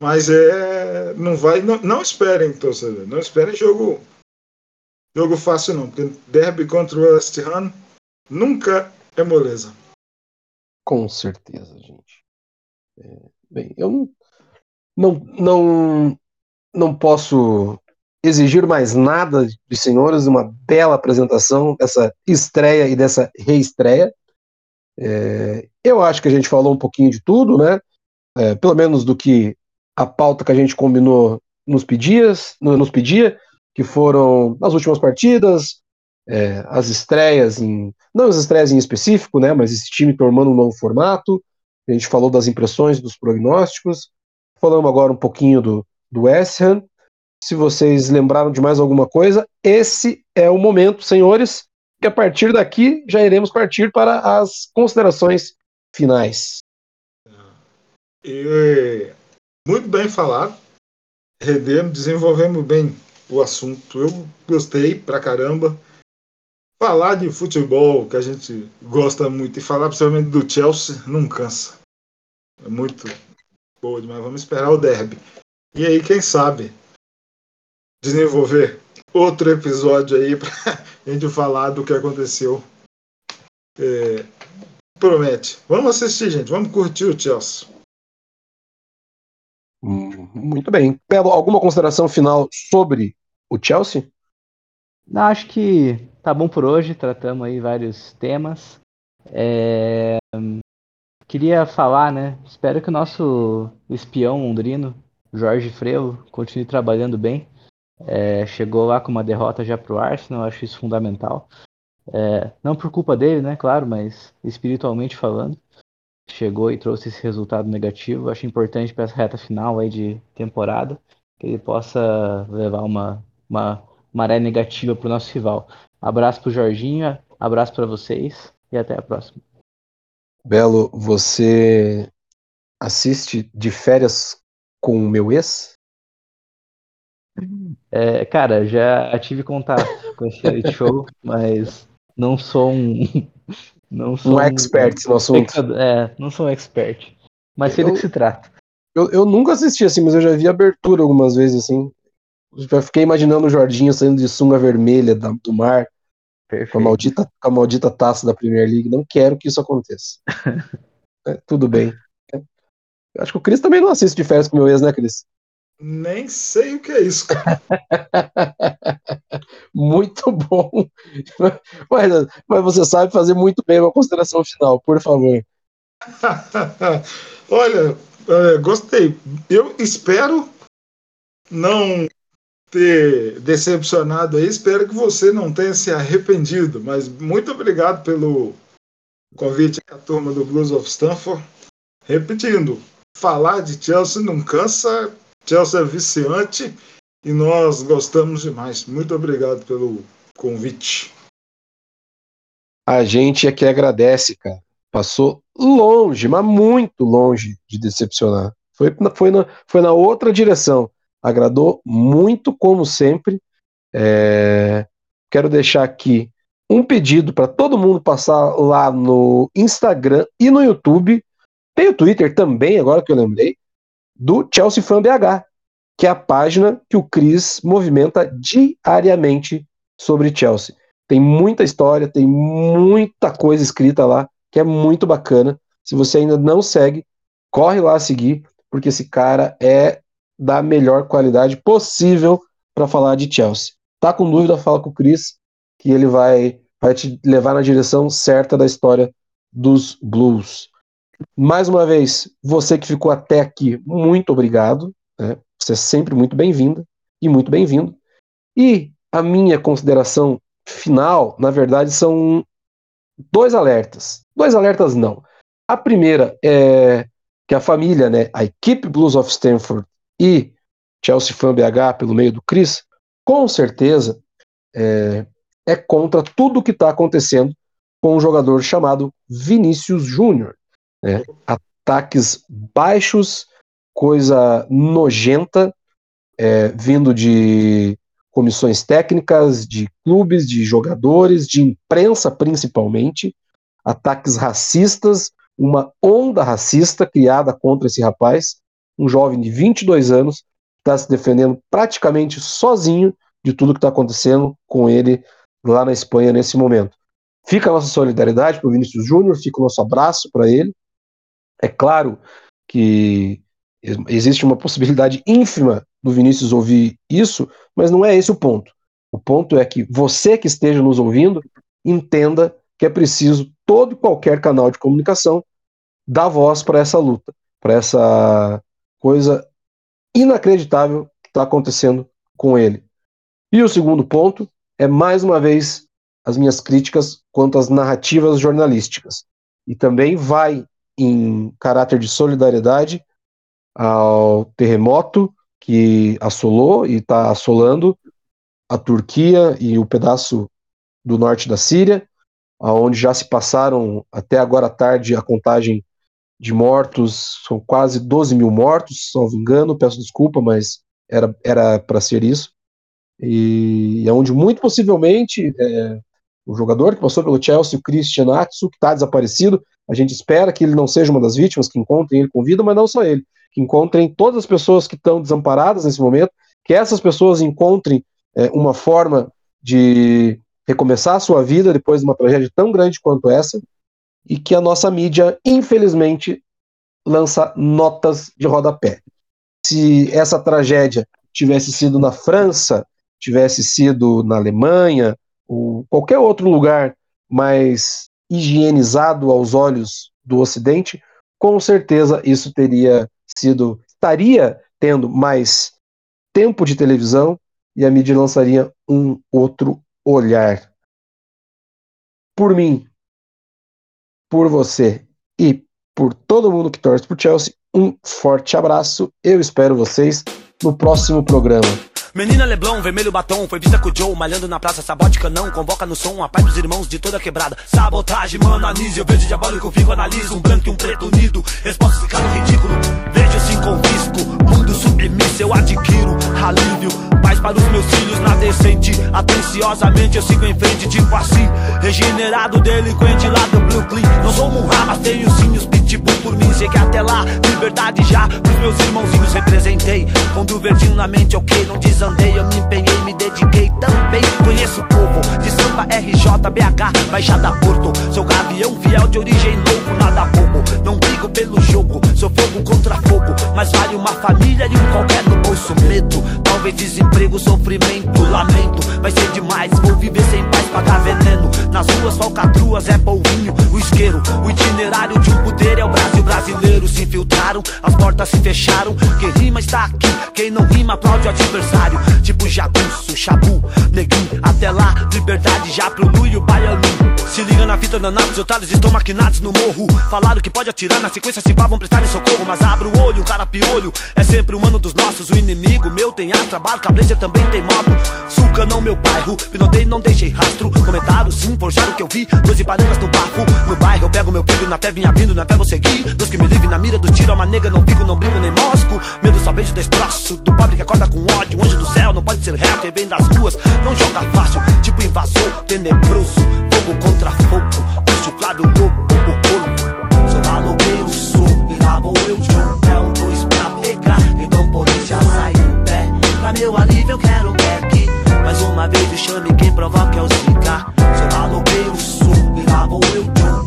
[0.00, 1.14] Mas é.
[1.14, 1.62] Não vai.
[1.62, 3.06] Não, não esperem, torcedor.
[3.06, 4.00] Não esperem jogo.
[5.16, 5.90] Jogo fácil não.
[5.90, 7.72] Porque derby contra o West Ham
[8.28, 9.74] nunca é moleza.
[10.84, 12.24] Com certeza, gente.
[12.98, 13.18] É,
[13.50, 14.08] bem, eu
[14.96, 16.18] não, não,
[16.74, 17.78] não, posso
[18.24, 24.14] exigir mais nada de senhores, uma bela apresentação dessa estreia e dessa reestreia.
[24.98, 27.80] É, eu acho que a gente falou um pouquinho de tudo, né?
[28.36, 29.56] É, pelo menos do que
[29.96, 33.38] a pauta que a gente combinou nos, pedias, nos pedia,
[33.74, 35.80] que foram as últimas partidas,
[36.28, 37.94] é, as estreias em.
[38.14, 39.52] Não as estreias em específico, né?
[39.52, 41.42] Mas esse time tomando um novo formato.
[41.88, 44.10] A gente falou das impressões, dos prognósticos.
[44.60, 46.82] Falamos agora um pouquinho do, do West Ham.
[47.42, 51.64] Se vocês lembraram de mais alguma coisa, esse é o momento, senhores,
[52.00, 55.54] que a partir daqui já iremos partir para as considerações
[55.94, 56.58] finais.
[58.24, 59.12] E
[59.66, 60.56] muito bem falado.
[61.42, 62.96] Rendemos, desenvolvemos bem
[63.28, 63.98] o assunto.
[63.98, 65.78] Eu gostei pra caramba.
[66.80, 71.78] Falar de futebol, que a gente gosta muito, e falar principalmente do Chelsea, não cansa.
[72.64, 73.04] É muito
[73.80, 74.22] boa demais.
[74.22, 75.18] Vamos esperar o derby.
[75.74, 76.72] E aí, quem sabe,
[78.04, 78.80] desenvolver
[79.12, 80.48] outro episódio aí pra
[81.06, 82.62] gente falar do que aconteceu.
[83.78, 84.24] É,
[84.98, 85.58] promete.
[85.68, 86.50] Vamos assistir, gente.
[86.50, 87.68] Vamos curtir o Chelsea.
[90.36, 91.00] Muito bem.
[91.08, 93.16] Pelo, alguma consideração final sobre
[93.48, 94.06] o Chelsea?
[95.06, 96.94] Não, acho que tá bom por hoje.
[96.94, 98.78] Tratamos aí vários temas.
[99.26, 100.18] É...
[101.26, 102.38] Queria falar, né?
[102.44, 104.94] Espero que o nosso espião londrino,
[105.32, 107.48] Jorge Frevo, continue trabalhando bem.
[108.00, 111.48] É, chegou lá com uma derrota já pro Arsenal, acho isso fundamental.
[112.12, 113.56] É, não por culpa dele, né?
[113.56, 115.58] Claro, mas espiritualmente falando
[116.30, 118.30] chegou e trouxe esse resultado negativo.
[118.30, 120.98] Acho importante para essa reta final aí de temporada
[121.38, 125.68] que ele possa levar uma, uma maré negativa para o nosso rival.
[126.00, 129.42] Abraço para o Jorginho, abraço para vocês e até a próxima.
[130.44, 132.10] Belo, você
[132.80, 134.40] assiste de férias
[134.80, 135.74] com o meu ex?
[137.90, 139.84] É, cara, já tive contato
[140.16, 143.28] com esse show, mas não sou um.
[143.96, 145.74] Não sou um expert no assunto.
[145.74, 147.16] É, não sou um expert.
[147.56, 148.52] Mas sei do que se trata.
[148.94, 151.90] Eu, eu nunca assisti assim, mas eu já vi abertura algumas vezes assim.
[152.70, 155.88] Eu fiquei imaginando o Jorginho saindo de sunga vermelha do mar.
[156.46, 156.72] Perfeito.
[156.72, 158.90] Com a, maldita, com a maldita taça da Premier League.
[158.90, 160.18] Não quero que isso aconteça.
[161.26, 161.94] é, tudo bem.
[162.34, 162.42] É.
[163.18, 165.24] Acho que o Cris também não assiste de férias com o meu ex, né, Cris?
[165.78, 167.60] Nem sei o que é isso, cara.
[169.74, 170.88] muito bom.
[171.90, 175.44] Mas, mas você sabe fazer muito bem uma consideração final, por favor.
[177.50, 177.96] Olha,
[178.28, 179.18] é, gostei.
[179.48, 180.48] Eu espero
[181.50, 182.08] não
[182.70, 184.46] ter decepcionado aí.
[184.46, 186.80] Espero que você não tenha se arrependido.
[186.80, 188.54] Mas muito obrigado pelo
[189.36, 191.42] convite à turma do Blues of Stanford.
[192.04, 192.80] Repetindo,
[193.16, 195.14] falar de Chelsea não cansa
[195.48, 196.74] Chelsea é viciante
[197.24, 198.84] e nós gostamos demais.
[198.84, 200.02] Muito obrigado pelo
[200.36, 201.14] convite.
[202.86, 204.60] A gente é que agradece, cara.
[204.90, 208.52] Passou longe, mas muito longe de decepcionar.
[208.72, 210.90] Foi, foi, na, foi na outra direção.
[211.22, 213.40] Agradou muito, como sempre.
[213.94, 214.86] É...
[215.30, 216.30] Quero deixar aqui
[216.68, 221.24] um pedido para todo mundo passar lá no Instagram e no YouTube.
[221.74, 223.56] Tem o Twitter também, agora que eu lembrei
[224.18, 225.44] do Chelsea Fan BH,
[225.96, 229.66] que é a página que o Cris movimenta diariamente
[229.98, 230.74] sobre Chelsea.
[231.08, 235.58] Tem muita história, tem muita coisa escrita lá, que é muito bacana.
[235.84, 237.04] Se você ainda não segue,
[237.50, 240.00] corre lá a seguir, porque esse cara é
[240.38, 242.40] da melhor qualidade possível
[242.74, 243.72] para falar de Chelsea.
[244.00, 245.36] Tá com dúvida, fala com o Cris,
[245.78, 249.10] que ele vai, vai te levar na direção certa da história
[249.50, 250.68] dos Blues.
[251.36, 254.94] Mais uma vez, você que ficou até aqui, muito obrigado.
[255.18, 255.36] Né?
[255.60, 256.84] Você é sempre muito bem-vinda
[257.20, 257.96] e muito bem-vindo.
[258.56, 262.44] E a minha consideração final, na verdade, são
[263.32, 264.22] dois alertas.
[264.34, 265.22] Dois alertas não.
[265.68, 267.06] A primeira é
[267.48, 269.86] que a família, né, a equipe Blues of Stanford
[270.20, 270.52] e
[271.04, 272.82] Chelsea Fan BH, pelo meio do Chris,
[273.24, 274.20] com certeza
[274.74, 275.26] é,
[275.66, 277.54] é contra tudo o que está acontecendo
[278.00, 280.56] com um jogador chamado Vinícius Júnior.
[281.02, 281.22] Né?
[281.46, 283.46] Ataques baixos,
[283.94, 285.74] coisa nojenta,
[286.38, 287.98] é, vindo de
[288.30, 293.34] comissões técnicas, de clubes, de jogadores, de imprensa principalmente,
[293.82, 298.56] ataques racistas, uma onda racista criada contra esse rapaz,
[298.98, 300.44] um jovem de 22 anos,
[300.78, 305.24] está se defendendo praticamente sozinho de tudo que está acontecendo com ele
[305.64, 306.96] lá na Espanha nesse momento.
[307.46, 310.74] Fica a nossa solidariedade para o Vinícius Júnior, fica o nosso abraço para ele,
[311.60, 312.18] é claro
[312.68, 313.42] que
[314.08, 318.72] existe uma possibilidade ínfima do Vinícius ouvir isso, mas não é esse o ponto.
[319.12, 321.42] O ponto é que você que esteja nos ouvindo
[321.84, 325.44] entenda que é preciso todo e qualquer canal de comunicação
[326.06, 328.62] dar voz para essa luta, para essa
[328.98, 329.46] coisa
[330.14, 332.84] inacreditável que está acontecendo com ele.
[333.52, 334.48] E o segundo ponto
[334.78, 335.86] é, mais uma vez,
[336.24, 339.24] as minhas críticas quanto às narrativas jornalísticas.
[339.66, 340.64] E também vai
[340.98, 343.04] em caráter de solidariedade
[343.74, 347.96] ao terremoto que assolou e está assolando
[348.68, 350.50] a Turquia e o pedaço
[351.04, 352.08] do norte da Síria,
[352.58, 355.84] aonde já se passaram até agora à tarde a contagem
[356.38, 362.24] de mortos, são quase 12 mil mortos, me engano, peço desculpa, mas era para ser
[362.24, 362.50] isso.
[363.20, 366.00] E é onde muito possivelmente é,
[366.44, 370.52] o jogador que passou pelo Chelsea, o Christian Atsu, que está desaparecido, a gente espera
[370.52, 373.04] que ele não seja uma das vítimas, que encontrem ele com vida, mas não só
[373.04, 373.24] ele.
[373.52, 376.30] Que encontrem todas as pessoas que estão desamparadas nesse momento,
[376.64, 378.04] que essas pessoas encontrem
[378.36, 379.32] é, uma forma
[379.62, 383.60] de recomeçar a sua vida depois de uma tragédia tão grande quanto essa,
[384.28, 386.42] e que a nossa mídia, infelizmente,
[387.06, 389.00] lança notas de rodapé.
[389.64, 392.84] Se essa tragédia tivesse sido na França,
[393.20, 395.16] tivesse sido na Alemanha,
[395.46, 396.96] ou qualquer outro lugar
[397.30, 401.02] mais higienizado aos olhos do Ocidente,
[401.38, 405.72] com certeza isso teria sido, estaria tendo mais
[406.32, 407.38] tempo de televisão
[407.74, 410.72] e a mídia lançaria um outro olhar.
[412.36, 412.86] Por mim,
[414.30, 415.06] por você
[415.38, 415.64] e
[415.94, 419.12] por todo mundo que torce por Chelsea, um forte abraço.
[419.22, 420.24] Eu espero vocês
[420.62, 421.95] no próximo programa.
[422.16, 425.84] Menina Leblon, vermelho batom, foi vista com o Joe, malhando na praça, sabote canão, convoca
[425.84, 427.58] no som, a paz dos irmãos de toda quebrada.
[427.66, 432.00] Sabotagem, mano, anise, eu vejo diabólico, fico, analiso, um branco e um preto unido, respostas
[432.00, 432.74] ficaram ridículo,
[433.12, 436.15] vejo com risco, mundo submisso eu adquiro,
[436.46, 436.90] alívio.
[437.22, 438.92] Paz para os meus filhos na decente.
[439.12, 441.48] Atenciosamente eu sigo em frente, tipo assim.
[441.80, 444.02] Regenerado, delinquente lá do Brooklyn.
[444.22, 446.52] Não sou Munra, mas tenho sim os pitbull por mim.
[446.52, 448.28] Sei que até lá, liberdade já.
[448.28, 450.06] Pros meus irmãozinhos representei.
[450.34, 452.38] Fundo verdinho na mente, ok, não desandei.
[452.38, 454.22] Eu me empenhei, me dediquei também.
[454.44, 457.92] Conheço o povo de Sampa, RJ, BH, Baixada Porto.
[458.12, 460.62] Sou gavião fiel de origem novo, nada bobo.
[460.84, 463.34] Não brigo pelo jogo, sou fogo contra fogo.
[463.54, 465.74] Mas vale uma família e um qualquer no bolso.
[465.88, 468.86] Medo, talvez desemprego, sofrimento, lamento.
[469.00, 471.50] Vai ser demais, vou viver sem paz, pagar veneno.
[471.72, 474.22] Nas ruas, falcatruas, é polvinho, o isqueiro.
[474.44, 476.88] O itinerário de um poder é o Brasil brasileiro.
[476.88, 478.96] Se infiltraram, as portas se fecharam.
[479.20, 481.98] Quem rima está aqui, quem não rima aplaude o adversário.
[482.22, 483.62] Tipo jagunço, chabu,
[483.92, 484.40] neguinho.
[484.42, 487.16] Até lá, liberdade já pro Luio Baianinho.
[487.28, 489.86] Se liga na fita danados, otários estão maquinados no morro.
[490.08, 492.44] Falaram que pode atirar na sequência se pá, vão prestar socorro.
[492.46, 495.28] Mas abre o olho, cara piolho é sempre humano dos nossos.
[495.28, 497.90] O inimigo meu tem ar, trabalho, cabreja também tem moto.
[498.28, 500.70] Suca não meu bairro, pinotei, não deixei rastro.
[500.70, 502.26] Comentaram sim, forjaram o que eu vi.
[502.44, 503.44] Doze parangas no bafo.
[503.68, 506.14] No bairro eu pego meu filho, na fé vinha vindo, na fé vou seguir.
[506.14, 508.50] Deus que me livre na mira do tiro, uma nega, não fico, não brinco nem
[508.50, 509.00] mosco.
[509.22, 511.62] Medo só beijo destroço, do pobre que acorda com ódio.
[511.62, 514.62] Anjo do céu, não pode ser reto, quem vem das ruas, não joga fácil.
[514.82, 516.34] Tipo invasor, tenebroso,
[516.72, 517.66] fogo contra fogo.
[518.04, 519.96] Puxo claro, lobo, bolo.
[520.30, 522.78] Sou malogueiro, sou, e lá vou eu, John.
[522.90, 525.55] É um dois pra pegar, então por isso já sai
[526.46, 528.06] Pra meu alívio eu quero back.
[528.44, 530.86] Mais uma vez me chame quem provoca é o Zika.
[531.18, 533.24] Sou malogueiro, sou, e lá vou eu.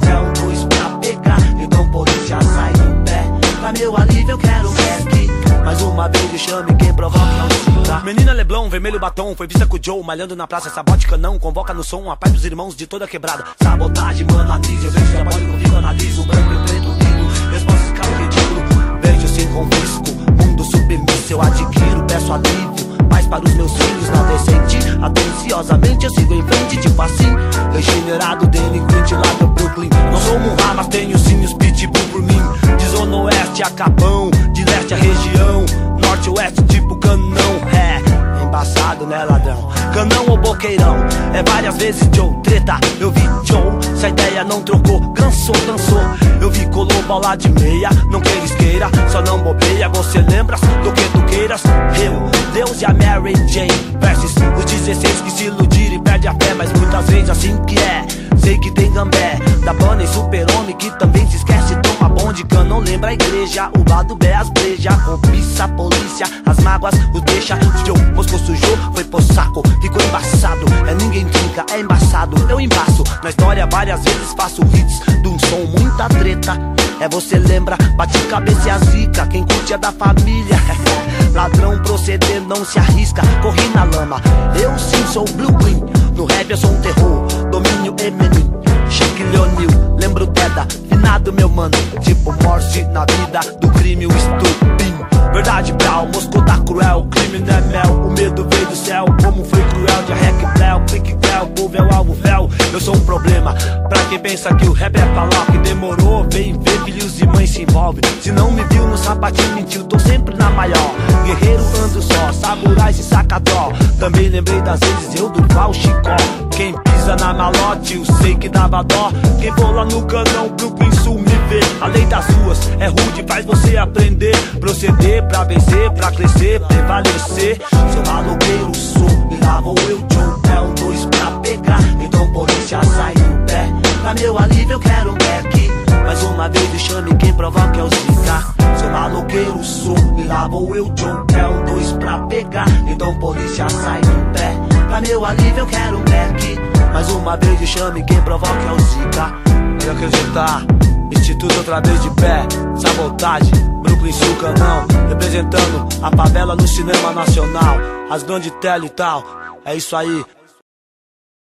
[0.09, 1.91] É um dois pra pegar, então
[2.25, 3.25] já sai do pé.
[3.59, 5.27] Pra meu alívio eu quero back.
[5.65, 7.99] Mais uma vez me chame quem provoca é o Zika.
[8.05, 11.73] Menina Leblon, vermelho batom, foi vista com o Joe, malhando na praça, sabote não, convoca
[11.73, 13.43] no som a paz dos irmãos de toda quebrada.
[13.61, 18.61] Sabotagem, mano, anise, eu vejo trabalho comigo, analiso, branco e preto, lindo, resposta escala ridículo,
[19.01, 20.18] vejo sem confisco,
[20.70, 22.89] submisso, eu adquiro, peço alívio.
[23.09, 24.78] Paz para os meus filhos, não decente.
[25.01, 27.36] Atenciosamente eu sigo em frente, tipo assim.
[27.74, 29.89] Regenerado, delinquente lá do Brooklyn.
[30.11, 32.41] Não sou Munra, mas tenho sim os pitbull por mim.
[32.78, 35.65] De zona oeste a Capão, de leste a região.
[36.01, 37.59] Norte oeste, tipo canão.
[37.74, 39.70] É, embaçado, né, ladrão?
[39.93, 40.97] Canão ou boqueirão?
[41.34, 42.78] É várias vezes Joe, treta.
[42.99, 46.01] Eu vi Joe, se a ideia não trocou, cansou, cansou.
[46.80, 49.89] Colou bola de meia, não queira, só não bobeia.
[49.89, 51.61] Você lembra do que tu queiras?
[52.01, 52.13] Eu,
[52.53, 53.97] Deus e a Mary Jane.
[53.99, 57.77] Versus os 16 que se iludiram e perde a fé, mas muitas vezes assim que
[57.77, 58.28] é.
[58.42, 61.76] Sei que tem gambé, da banda e super-homem que também se esquece.
[61.78, 63.70] Toma bonde, não lembra a igreja.
[63.78, 67.58] O lado bé, as breja, cobiça, polícia, as mágoas, o deixa.
[67.86, 70.66] Joe, Moscou sujou, foi pro saco, ficou embaçado.
[70.88, 72.36] É ninguém trinca, é embaçado.
[72.50, 76.58] Eu embaço, na história várias vezes faço hits de um som, muita treta.
[77.02, 80.58] É você lembra, bate cabeça e a zica, quem curte é da família.
[81.34, 84.22] Ladrão proceder, não se arrisca, corri na lama.
[84.62, 85.84] Eu sim sou Blue Queen,
[86.16, 87.28] no rap eu sou um terror,
[87.62, 88.49] domínio Eminem.
[88.89, 90.68] Chique Leonil, lembro Deda,
[91.00, 91.76] finado meu mano.
[92.02, 95.00] Tipo morte na vida do crime, o estupim.
[95.32, 98.06] Verdade, Brau, Moscou tá cruel, crime não é mel.
[98.06, 100.03] O medo veio do céu, como foi cruel.
[100.03, 102.49] De rec, Bléu, clique, Bléu, povo é o alvo, véu.
[102.73, 103.53] Eu sou um problema,
[103.88, 106.26] pra quem pensa que o rap é falar que demorou.
[106.32, 108.02] Vem ver, filhos e mães se envolve.
[108.22, 110.94] Se não me viu no sapatinho, mentiu, tô sempre na maior.
[111.26, 113.72] Guerreiro ando só, samurai se saca dó.
[113.99, 116.15] Também lembrei das vezes eu do Val Chicó.
[116.52, 119.11] Quem pisa na malote, eu sei que dava dó.
[119.40, 121.60] Quem for lá no canão, Brooklyn Sul me vê.
[121.82, 124.36] A lei das ruas é rude, faz você aprender.
[124.60, 127.61] Proceder pra vencer, pra crescer, prevalecer.
[127.70, 130.56] Sou malogueiro, sou, e lá vou eu, Joe.
[130.56, 133.68] É um dois pra pegar, então polícia sai do pé.
[134.02, 135.70] Pra meu alívio eu quero um back.
[136.03, 138.60] Mais uma vez me chame quem provoca é o Zika.
[138.80, 141.24] Sou maloqueiro, sou, e lá vou eu, Joe.
[141.36, 144.56] É um dois pra pegar, então polícia sai do pé.
[144.88, 146.60] Pra meu alívio eu quero um back.
[146.91, 149.59] Mais uma vez me chame quem provoca é o Zika.
[149.90, 150.61] Pode acreditar.
[151.11, 153.52] Instituto outra vez de pé, sabotagem,
[153.82, 157.78] Brooklyn Sul Canão, representando a favela no cinema nacional,
[158.11, 159.24] as grandes tela e tal.
[159.66, 160.24] É isso aí,